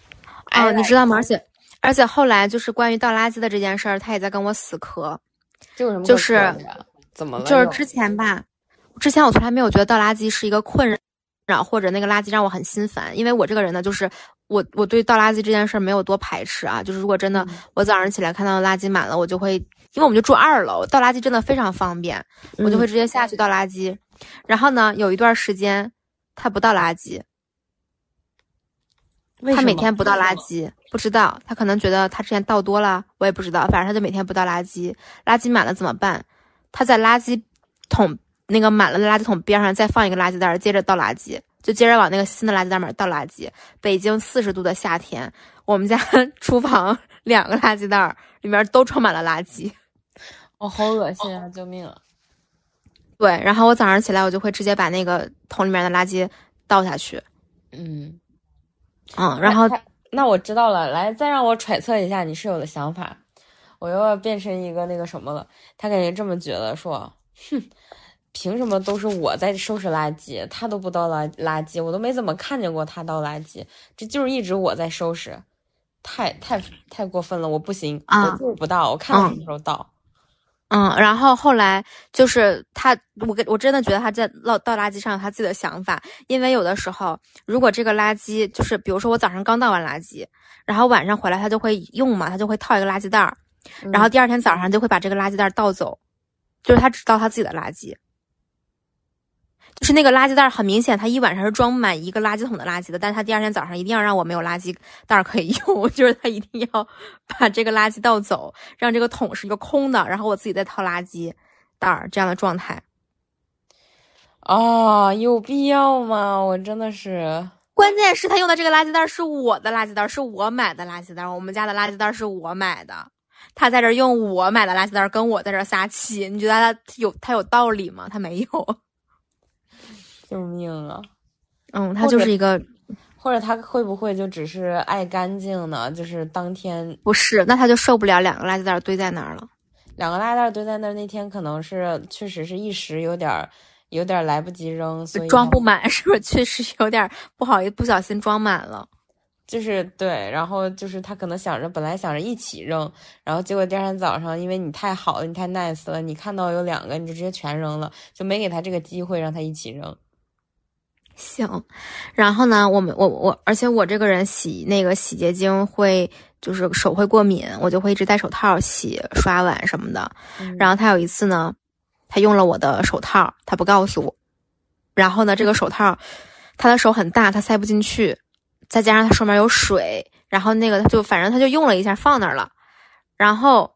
[0.55, 1.17] 哦，你知道吗？
[1.17, 1.45] 而且
[1.81, 5.21] 而且后来就是关于倒垃圾的这件事儿，他也在跟我死磕。
[5.75, 6.05] 这有什么？
[6.05, 6.55] 就是。
[7.19, 7.45] 怎么了？
[7.45, 8.45] 就是之前吧，
[9.01, 10.97] 之前我从来没有觉得倒垃圾是一个困
[11.49, 13.19] 扰，或者那个垃圾让我很心烦。
[13.19, 14.09] 因为我这个人呢，就是
[14.47, 16.81] 我我对倒垃圾这件事没有多排斥啊。
[16.81, 19.57] 就是如果真的我早上起来看到垃圾满了，我就会，
[19.95, 22.25] 因为我们就住二楼，倒垃圾真的非常方便，
[22.59, 23.99] 我就会直接下去倒垃圾。
[24.47, 25.91] 然后呢，有一段时间
[26.37, 27.21] 他不倒垃圾，
[29.57, 36.25] 他每天不倒垃圾，不知道他可能觉得他之前倒多了，我也不知道，反正他就每天不倒垃圾，垃圾满了怎么办？
[36.73, 37.43] 他在垃圾
[37.89, 43.49] 桶那个满了的垃圾桶边上再放一个垃圾袋，接着倒垃圾，就接着往那个新的垃圾袋里面倒垃圾。
[43.81, 45.33] 北京四十度的夏天，
[45.65, 45.99] 我们家
[46.41, 49.71] 厨房两个垃圾袋里面都装满了垃圾，
[50.59, 51.49] 哦，好恶心啊！
[51.49, 51.97] 救命啊！
[53.19, 56.29] 对，然后我早上起来，我就会直接把那个桶里面的垃圾
[56.67, 57.21] 倒下去。
[57.73, 58.19] 嗯。
[59.17, 59.69] 嗯，然后
[60.13, 63.17] 那我知道了，来再让我揣测一下你室友的想法，
[63.79, 65.47] 我又要变成一个那个什么了。
[65.77, 67.13] 他感觉这么觉得，说，
[67.51, 67.63] 哼，
[68.33, 73.65] 凭什么都是我在收拾垃圾，他都不倒垃垃圾，我都没怎么看见过他倒垃圾，
[73.97, 75.43] 这就是一直我在收拾，
[76.03, 79.89] 太太太过分了，我不行，我就是不倒，我看他什么时候倒。
[80.71, 82.95] 嗯，然后后来就是他，
[83.27, 90.27] 我跟我真的觉得他在倒倒垃圾上有他自己的想法，因为有的时候，如果这个垃圾就是，比如说我早上刚倒完垃圾，
[90.67, 93.35] 然后晚上回来他就会用嘛，他就会套一个垃圾袋儿，
[93.93, 95.99] 然后第二天早上就会把这个垃圾袋倒走，
[96.63, 97.97] 就是他只倒他自己的垃圾。
[99.75, 104.75] 就是那个垃圾袋很明显，他一晚上是装满一个垃圾桶的垃圾的，但是他第二天早上一定要让我没有垃圾
[105.07, 106.89] 袋可以用， 就是他一定要
[107.27, 111.33] 把这个垃圾倒走，让这个桶是一个空的，然后我自己再掏垃圾
[111.79, 112.83] 袋这样的状态。
[114.41, 116.39] 啊，有必要吗？
[116.39, 123.13] 我真的是，关键是他用的这个垃圾袋是我的垃圾袋，是我买的垃圾袋，我们家的垃圾袋是我买的，
[123.61, 128.09] 他在这用我买的垃圾袋跟我在这撒气，你觉得他有他有道理吗？
[128.09, 128.79] 他没有。
[130.31, 131.03] 救命啊！
[131.73, 132.61] 嗯，他就是一个，
[133.17, 135.91] 或者他会不会就只是爱干净呢？
[135.91, 139.49] 就是当天不是，那他就受不了两个垃圾袋堆在那儿了。
[139.97, 143.49] 两个垃圾袋堆在那儿，那天可能是确实是一时有点
[143.89, 146.21] 有点来不及扔，所以装不满，是不是？
[146.21, 148.87] 确实有点不好意思，不小心装满了。
[149.49, 152.93] 就是对，然后就是他可能想着本来想着一起扔，
[153.25, 159.97] 然后结果第二天早上，因为你太好了，你太 nice 了，你看到有两个，你就直接全扔了，就没给他这个机会让他一起扔。
[161.17, 161.65] 行，
[162.15, 166.09] 然后呢，我们我我，而且我这个人洗那个洗洁精会
[166.41, 170.09] 就是手会过敏，我就会一直戴手套洗刷碗什么的。
[170.59, 171.55] 然后他有一次呢，
[172.07, 174.15] 他用了我的手套，他不告诉我。
[174.95, 175.99] 然后呢，这个手套
[176.59, 178.17] 他的手很大，他塞不进去，
[178.69, 182.51] 再加上它上面有水，然后那个他就反正他就用了一下放那儿了。
[183.17, 183.75] 然后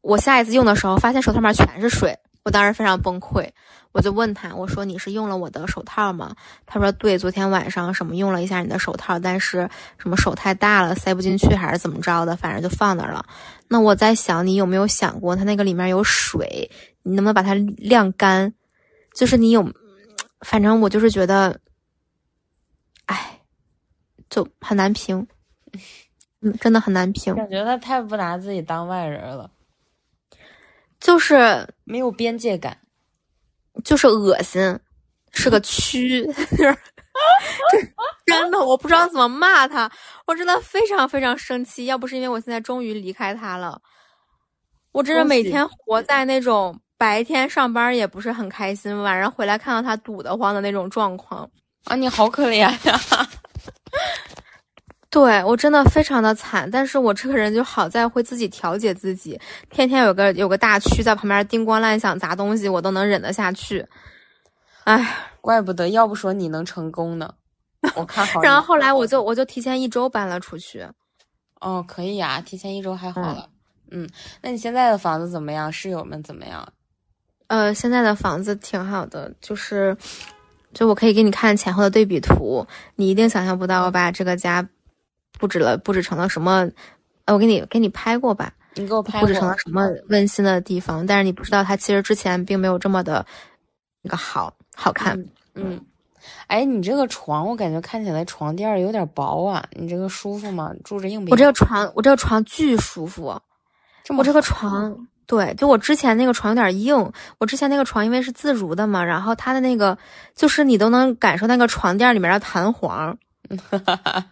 [0.00, 3.48] 我下一次用的时候，发现手套面全是水，我当时非常崩溃。
[3.92, 6.34] 我就问他，我说你是用了我的手套吗？
[6.64, 13.22] 他说对，昨天晚上什么用了一下你的手套，但是什么手太大了塞不进去还是怎么着的，反正就放那儿了。
[13.68, 16.70] 那我在想，你有没有想过，它那个里面有水，
[17.02, 18.54] 你能不能把它晾干？
[19.14, 19.70] 就是你有，
[20.40, 21.60] 反正我就是觉得，
[24.32, 25.26] 就很难评，
[26.40, 27.34] 嗯，真的很难评。
[27.34, 29.50] 感觉他太不拿自己当外人了，
[30.98, 32.78] 就是没有边界感。
[33.84, 34.78] 就是恶心，
[35.32, 36.22] 是个蛆，
[38.26, 39.90] 真的，我不知道怎么骂他，
[40.26, 41.86] 我真的非常非常生气。
[41.86, 43.80] 要不是因为我现在终于离开他了，
[44.92, 51.48] 我真的每天活在那种白天上班也不是很开心，晚上回来看到他堵得慌的那种状况
[51.84, 51.96] 啊！
[51.96, 52.78] 你好可怜呀。
[55.12, 63.86] 对我真的非常的惨，但是我这个人就好在会自己调节自己，天天有个有个大蛆在旁边叮咣乱响砸东西，我都能忍得下去。
[64.84, 67.30] 哎，怪不得，要不说你能成功呢。
[67.94, 68.40] 我看好。
[68.40, 70.82] 然后后来我就我就提前一周搬了出去。
[71.60, 73.46] 哦，可以呀，提前一周还好了。
[73.90, 74.08] 嗯，
[74.40, 75.70] 那你现在的房子怎么样？
[75.70, 76.66] 室友们怎么样？
[77.48, 79.94] 呃，现在的房子挺好的，就是，
[80.72, 84.66] 就我可以给你看前后的对比图，你一定想象不到我把这个家。
[85.38, 86.68] 布置了，布置成了什么？
[87.24, 88.52] 呃，我给你给你拍过吧。
[88.74, 91.06] 你给我拍布置成了什么温馨的地方？
[91.06, 93.24] 但是你不知道，它其实之前并没有这么的
[94.00, 95.22] 那个好好看。
[95.54, 95.78] 嗯，
[96.46, 99.62] 哎，你这个床，我感觉看起来床垫有点薄啊。
[99.72, 100.72] 你这个舒服吗？
[100.82, 101.32] 住着硬不？
[101.32, 103.38] 我这个床，我这个床巨舒服。
[104.02, 107.12] 这我这个床，对，就我之前那个床有点硬。
[107.38, 109.96] 我之前那个床因为是自如的嘛，然后它的那个
[110.34, 113.16] 就是你都能感受那个床垫里面的弹簧。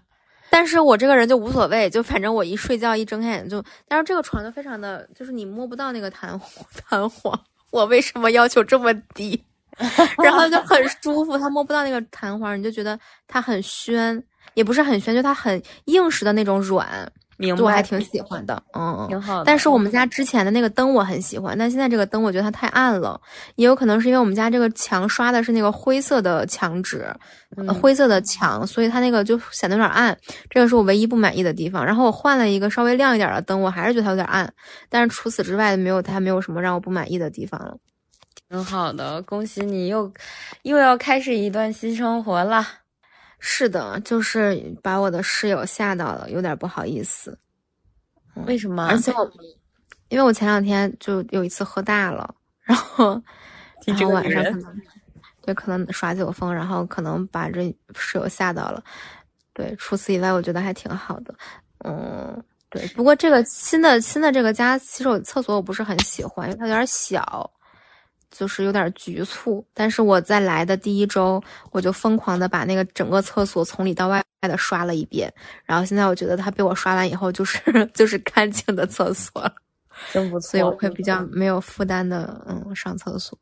[0.51, 6.39] 但是我这个人就无所谓，就反正我一睡觉一睁开眼就，但是这个床就非常的，就是你摸不到那个弹
[6.89, 7.41] 弹簧，
[7.71, 9.43] 我为什么要求这么低？
[10.23, 14.23] 然后就很舒服，它摸不到那个弹簧，你就觉得它很宣，
[14.55, 19.45] 也不是很宣，就它很硬实的那种软，明白，我还挺喜欢的，嗯，挺好的。
[19.45, 23.21] 但是我们家之前的那个灯我很喜欢，但现在这个灯我觉得它太暗了，
[23.57, 27.07] 也有可能是因为我们家这个墙刷的是那个灰色的墙纸，
[27.57, 30.17] 嗯灰色的墙，所以它那个就显得有点暗，
[30.51, 31.85] 这个是我唯一不满意的地方。
[31.85, 34.53] 然后我换了一个稍微亮一点的灯，我还是觉得它有点暗，
[34.89, 37.77] 但是除此之外没有它没有什么让我不满意的地方了。
[38.49, 40.13] 挺好的，恭喜你又
[40.63, 42.67] 又要开始一段新生活了。
[43.41, 47.37] 是的，就是把我的室友吓到了，有点不好意思。
[48.47, 48.87] 为什么？
[48.87, 49.31] 而且我，
[50.09, 53.21] 因为我前两天就有一次喝大了，然后，
[53.87, 54.81] 然后晚上可能，
[55.43, 58.83] 对，可能耍酒疯，然后可能把这室友吓到了。
[59.53, 61.35] 对，除此以外，我觉得还挺好的。
[61.85, 62.87] 嗯，对。
[62.89, 67.51] 不过这个新的新的这个家洗手厕所我不是很喜欢，因为它有点小。
[68.31, 75.33] 就是有点局促，但是我在来的第一周，我就疯狂的把那个整个厕所从里到外的刷了一遍，
[75.65, 77.61] 然后现在我觉得它被我刷完以后，就是
[77.93, 79.53] 就是干净的厕所了，
[80.13, 83.37] 真不错，所以我会比较没有负担的嗯上厕所。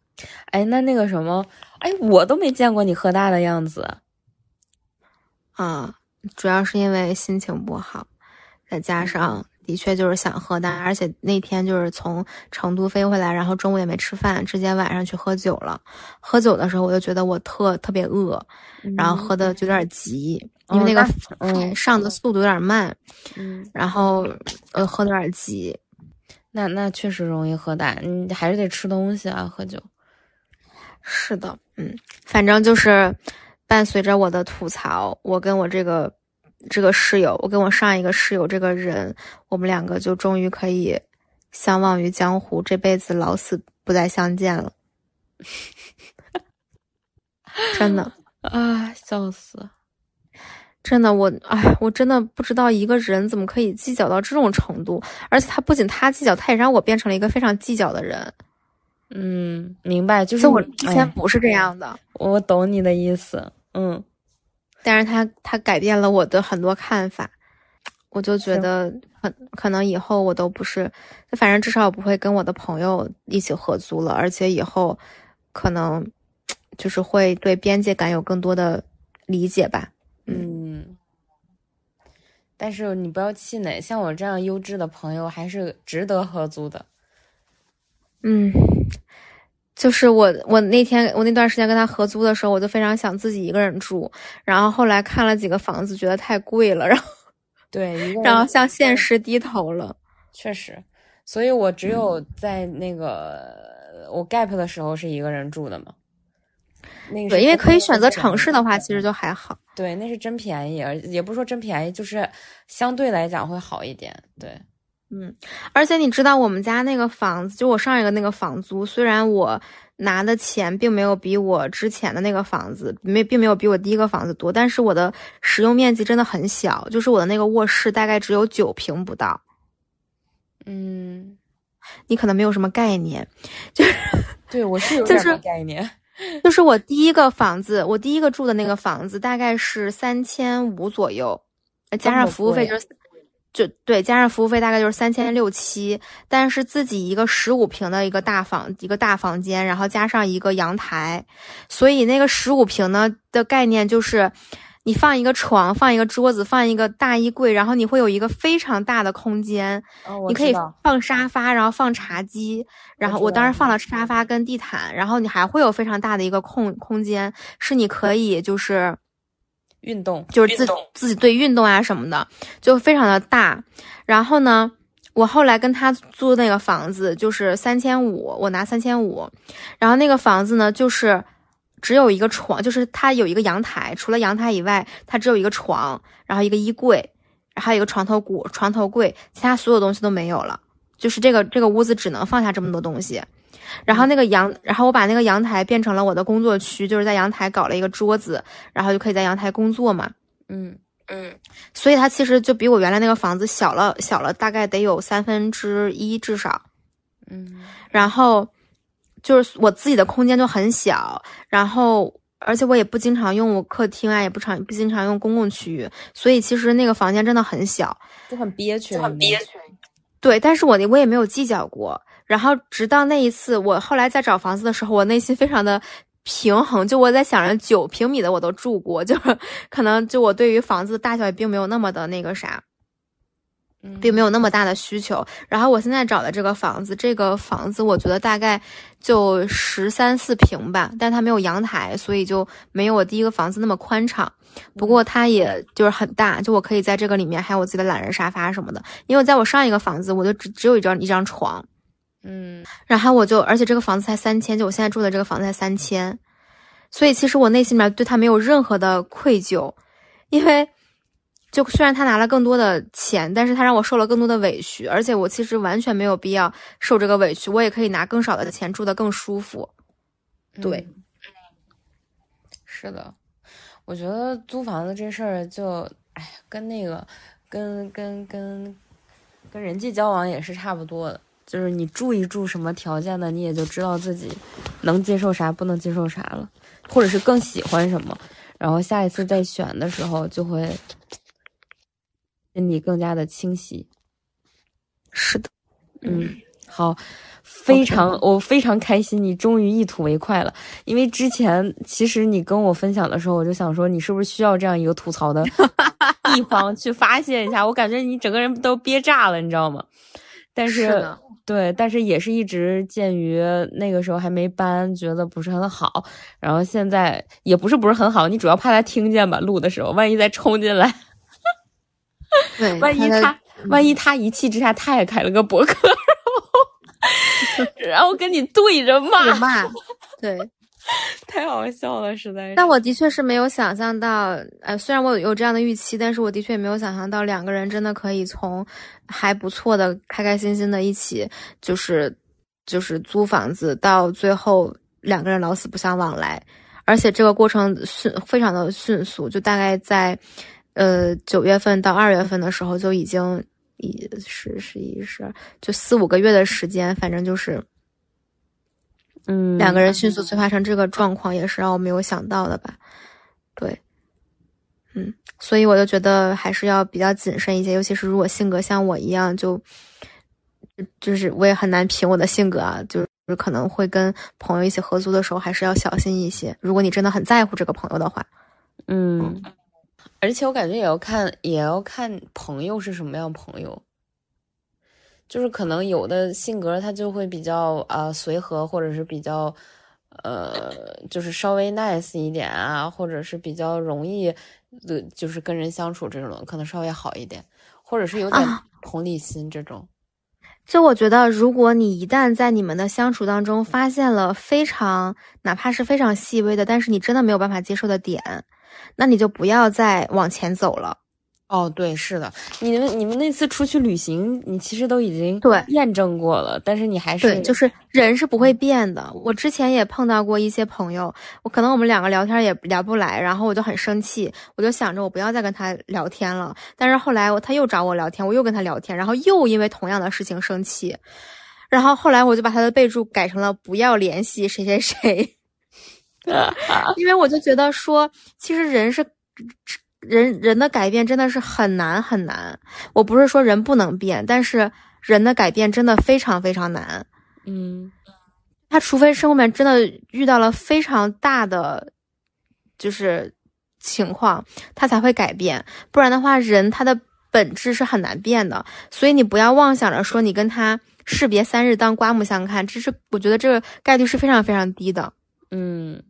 [0.47, 1.45] 哎，那那个什么，
[1.79, 3.87] 哎，我都没见过你喝大的样子
[5.53, 5.95] 啊，
[6.35, 8.07] 主要是因为心情不好，
[8.69, 9.45] 再加上。
[9.69, 15.79] 的确就是想喝大，而且那天就是从成都飞回来，然后中午也没吃饭，直接晚上去喝酒了。
[16.21, 18.41] 喝酒的时候，我就觉得我特特别饿，
[18.97, 20.37] 然后喝的就有点急，
[20.71, 21.07] 因为那个
[21.41, 22.97] 嗯上的速度有点慢，
[23.37, 24.27] 嗯，然后
[24.73, 25.79] 呃喝的有点急。
[26.51, 29.79] 那那确实容易喝大，你还是得吃东西啊，喝酒。
[31.03, 31.95] 是的，嗯，
[32.25, 33.15] 反正就是
[33.67, 36.11] 伴随着我的吐槽，我跟我这个。
[36.69, 39.15] 这个室友，我跟我上一个室友这个人，
[39.49, 40.99] 我们两个就终于可以
[41.53, 44.73] 相忘于江湖，这辈子老死不再相见了。
[47.79, 49.69] 真的 啊，笑死！
[50.83, 58.33] 真的，我哎，我真的不知道一个人怎么可以计较到这种程度，而且他不仅他计较，他也让我变成了一个非常计较的人。
[59.11, 61.87] 嗯，明白，就是我之前不是这样的。
[61.87, 64.03] 哎、我懂你的意思，嗯。
[64.83, 67.31] 但是他他改变了我的很多看法，
[68.11, 70.91] 我就觉得很可能以后我都不是，
[71.33, 74.99] 反正至少我不会跟我的朋友一起合租了，而且以后
[75.53, 76.11] 可能
[76.77, 78.85] 就是会对边界感有更多的
[79.27, 79.93] 理解吧。
[80.27, 80.97] 嗯，
[82.57, 86.87] 但是你不要气馁，像我这样优质的朋友还是值得合租的。
[88.23, 88.53] 嗯。
[89.79, 94.11] 就是我，我那天我那段时间跟他合租的时候，我就非常想自己一个人住。
[94.45, 97.05] 然后后来看了几个房子，觉得太贵了， 然后
[97.71, 99.95] 对，然后向现实低头了。
[100.33, 100.77] 确实，
[101.25, 103.55] 所以我只有在那个、
[103.95, 105.95] 嗯、我 gap 的时候是一个人住的嘛。
[107.11, 109.57] 那个对，因为可以选择城市的话，其实就还好。
[109.77, 112.29] 对，那是真便宜，而也不是说真便宜，就是
[112.67, 114.13] 相对来讲会好一点。
[114.41, 114.61] 对。
[115.11, 115.35] 嗯，
[115.73, 119.59] 而且你知道我们家那个房子，就我上一个那个房租，虽然我
[119.97, 129.41] 拿的钱并没有比我之前的那个房子没，并没有比我第一个房子多，但是我的使用面积真的很小，就是我的那个卧室大概只有九平不到。
[130.67, 131.39] 嗯，
[132.07, 133.27] 你可能没有什么概念，
[133.73, 133.95] 就是
[134.51, 135.91] 对我是有点概念，
[136.45, 141.41] 就是我第一个房子，我第一个住的那个房子大概是三千五左右，
[141.99, 142.87] 加上服务费就是。
[143.51, 151.25] 就对，加上服务费大概就是三千六七，但是自己一个十五平的一个大房，一个大房间，然后加上一个阳台，
[151.69, 154.31] 所以那个十五平呢的概念就是，
[154.85, 162.65] 你放一个床，放一个桌子，放一个大衣柜，然后你会有一个非常大的空间，哦、你可以放沙发，然后放茶几，
[162.99, 168.97] 然后我当时放了沙发跟地毯，然后你还会有非常大的一个空空间，是你可以就是。
[169.83, 172.27] 运动就是自自己对运动啊什么的，
[172.61, 173.63] 就非常的大。
[174.05, 174.71] 然后呢，
[175.13, 179.29] 我后来跟他租那个房子就是三千五，我拿三千五。
[179.79, 181.23] 然后那个房子呢，就是
[181.81, 187.09] 只有一个床，就是它有一个阳台，除了阳台以外，它只有一个床，然后一个衣柜，
[187.55, 190.59] 还有一个床头柜，床头柜，其他所有东西都没有了。
[190.97, 193.23] 就是这个这个屋子只能放下这么多东西。
[193.85, 198.43] 然后那个阳，然后我把那个阳台变成了我的工作区，就是在阳台搞了一个桌子，
[198.73, 200.11] 然后就可以在阳台工作嘛。
[200.49, 200.77] 嗯
[201.09, 201.35] 嗯，
[201.73, 206.61] 所以它其实就比我原来那个房子小了，小了大概得有三分之一至少。
[207.31, 208.47] 嗯，然后
[209.23, 217.97] 就是我自己的空间就很小，然后而且我也不经常用我客厅啊，也不常不经常用公共区域，所以其实那个房间真的很小，
[218.29, 219.59] 就很憋屈，很憋屈。
[220.21, 222.01] 对，但是我我也没有计较过。
[222.29, 225.83] 然后直到那一次，我后来在找房子的时候，我内心非常的
[226.23, 226.87] 平衡。
[226.87, 229.37] 就我在想着九平米的我都住过，就是
[229.69, 232.63] 可能就我对于房子的大小也并没有那么的那个啥。
[234.01, 235.25] 并没有那么大的需求。
[235.49, 238.61] 然后我现在找的这个房子，这个房子我觉得大概
[239.01, 244.31] 就十三四平吧，但它没有阳台，所以就没有我第一个房子那么宽敞。
[244.77, 248.83] 不过它也就是很大，就我可以在这个里面还有我自己的懒人沙发什么的。
[249.07, 251.65] 因为在我上一个房子，我就只只有一张一张床，
[252.23, 256.19] 嗯，然后我就而且这个房子才三千，就我现在住的这个房子才三千，
[256.91, 259.75] 所以其实我内心里面对他没有任何的愧疚，
[260.31, 260.69] 因为。
[261.51, 269.67] 就虽然他拿了更多的钱，但是他让我受了更多的委屈，而且我其实完全没有必要受这个委屈，我也可以拿更少的钱住的更舒服。
[270.61, 270.87] 对，
[272.67, 273.15] 是的，
[273.87, 277.05] 我觉得租房子这事儿就，哎，跟那个，
[277.49, 278.77] 跟跟跟
[279.51, 284.29] 跟人际交往也是差不多的，就是你住一住什么条件的，你也就知道自己
[284.83, 286.49] 能接受啥，不能接受啥了，
[286.89, 288.17] 或者是更喜欢什么，
[288.59, 290.71] 然后下一次再选的时候就会。
[292.55, 293.87] 心里更加的清晰，
[295.13, 295.49] 是的，
[296.03, 296.29] 嗯，
[296.67, 296.97] 好，
[297.45, 300.53] 非常，我非常开心，你终于一吐为快了。
[300.85, 305.45] 因为之前其实你跟我分享的时候，我就想说，你是不是需要这样一个吐槽的
[306.35, 307.65] 地方去发泄一下？
[307.65, 309.85] 我感觉你整个人都憋炸了，你知道吗？
[310.59, 311.09] 但是，
[311.47, 313.41] 对，但是也是一直鉴于
[313.75, 316.05] 那个时候还没搬，觉得不是很好。
[316.41, 319.39] 然后现在也不是不是很好，你主要怕他听见吧？
[319.39, 320.93] 录的时候，万一再冲进来。
[322.59, 323.39] 对，万一他
[323.69, 325.97] 万一他一气之下他也开了个博客，然
[326.27, 329.63] 后 然后跟你对着骂骂，
[330.21, 330.37] 对，
[331.27, 332.55] 太好笑了，实在是。
[332.57, 338.65] 但我的确是没有想象到，呃，虽然我有这样的预期，但是我的确没有想象到两个人真的可以从
[339.07, 341.29] 还不错的、开开心心的一起，
[341.61, 342.15] 就是
[342.67, 346.43] 就是租房子，到最后两个人老死不相往来，
[346.85, 350.19] 而且这个过程迅非常的迅速，就大概在。
[350.75, 353.45] 呃，九月份到二月份的时候就已经
[353.79, 357.61] 一十十一十二，就四五个月的时间，反正就是，
[359.31, 362.75] 嗯，两个人迅速催化成这个状况，也是让我没有想到的吧？
[363.55, 363.79] 对，
[364.95, 369.61] 嗯，所以我就觉得还是要比较谨慎一些，尤其是如果性格像我一样，就
[370.99, 376.57] 就是我也很难凭我的性格啊，就是可能会跟朋友一起合租的时候，还是要小心一些。
[376.59, 378.27] 如果你真的很在乎这个朋友的话，
[378.87, 379.43] 嗯。
[380.21, 383.81] 而且我感觉也要看，也要看朋友是什么样朋友。
[385.29, 389.55] 就是可能有的性格他就会比较啊随和，或者是比较
[390.25, 390.73] 呃，
[391.11, 394.35] 就是稍微 nice 一点啊，或者是比较容易
[394.87, 397.45] 的，就是跟人相处这种可能稍微好一点，
[397.83, 399.87] 或者是有点同理心这种。
[400.67, 408.45] 就我觉得，如果你一旦在你们的相处当中发现了非常哪怕是非常细微的，但是你真的没有办法接受的点。
[408.97, 410.99] 那你就不要再往前走了。
[411.49, 412.31] 哦，对，是的，
[412.61, 419.11] 你们你们那次出去旅行，你其实都已经对验证过了，但是你还是对，就是人是不会变的。
[419.15, 426.55] 我之前也碰到过一些朋友，我可能我们两个聊天也聊不来，然后我就很生气，我就想着我不要再跟他聊天了。
[426.77, 430.95] 但是后来我他又找我聊天，我又跟他聊天，然后又因为同样的事情生气，
[431.71, 435.37] 然后后来我就把他的备注改成了不要联系谁谁谁。
[436.99, 439.03] 因为我就觉得说，其实人是
[440.01, 442.59] 人人的改变真的是很难很难。
[442.93, 444.71] 我不是说人不能变，但是
[445.01, 447.05] 人的改变真的非常非常难。
[447.45, 447.91] 嗯，
[448.69, 449.81] 他除非生活面真的
[450.11, 451.93] 遇到了非常大的
[452.79, 453.35] 就是
[453.81, 454.45] 情况，
[454.75, 455.65] 他才会改变。
[455.91, 458.65] 不然的话，人他的本质是很难变的。
[458.91, 465.13] 所以你不要妄想着说你跟他士别三日当刮目相看，这是我觉得这个概率是非常非常低的。
[465.51, 466.03] 嗯。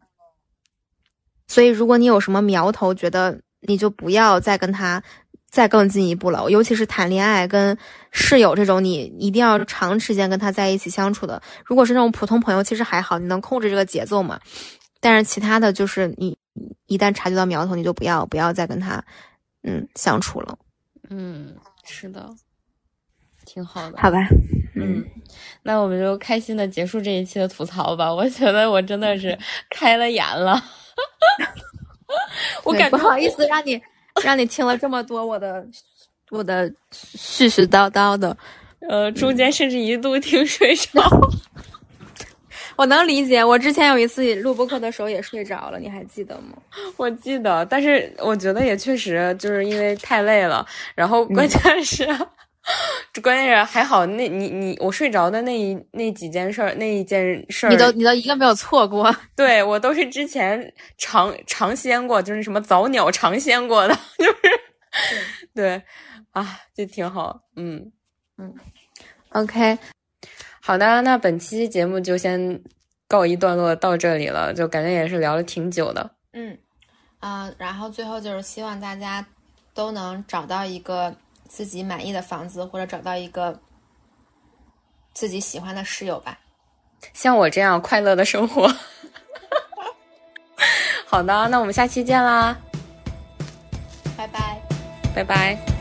[1.51, 5.03] 所以，如果你有什么苗头，觉得你就不要再跟他
[5.51, 6.49] 再更进一步了。
[6.51, 7.77] 尤其是谈恋爱、跟
[8.11, 11.41] 室友这种，你一定要长时间跟他在一起相处的。
[11.65, 14.39] 如果是那种普通朋友，其实还好，你能控制这个节奏嘛。
[15.01, 16.37] 但是其他的就是你
[16.87, 19.03] 一旦察觉到苗头，你就不要不要再跟他
[19.63, 20.59] 嗯相处了。
[21.09, 21.55] 嗯，
[21.85, 22.29] 是的，
[23.47, 23.99] 挺好的。
[23.99, 24.19] 好吧，
[24.75, 25.05] 嗯，
[25.63, 28.13] 那我们就开心的结束这一期的吐槽吧。
[28.13, 29.39] 我觉得我真的是
[29.71, 30.63] 开了眼了。
[32.65, 33.81] 我感觉不好意思让你
[34.23, 35.65] 让你听了这么多我的
[36.31, 38.37] 我的絮絮叨叨的，
[38.89, 41.03] 呃，中间甚至一度听睡着。
[42.77, 46.57] 我能理解，我之前有一次录播课的时候也睡着了，你还记得吗？
[46.97, 52.07] 我记得，但是我觉得也确实就是因为太累了，然后关键是。
[52.07, 52.13] 这
[53.23, 59.15] 关键是还好，那你你我睡着的那一那几件事儿，那一件事儿，你都你都一个没有错过。
[59.35, 64.35] 对我都是之前尝尝鲜过，就是什么早鸟尝鲜过的， 就是
[65.55, 65.83] 对。
[66.33, 67.41] 啊，就挺好。
[67.57, 67.91] 嗯
[68.37, 68.55] 嗯
[69.31, 69.77] ，OK，
[70.61, 72.63] 好的，那本期节目就先
[73.09, 76.09] 告一段落到这里了，就感觉也是聊了挺久的。
[76.35, 76.57] 嗯
[77.19, 79.25] 啊，然后最后就是希望大家
[79.75, 81.13] 都能找到一个
[81.49, 83.59] 自己满意的房子，或者找到一个
[85.13, 86.39] 自己喜欢的室友吧。
[87.13, 88.73] 像我这样快乐的生活。
[91.07, 92.57] 好的，那我们下期见啦！
[94.17, 94.61] 拜拜，
[95.15, 95.78] 拜拜。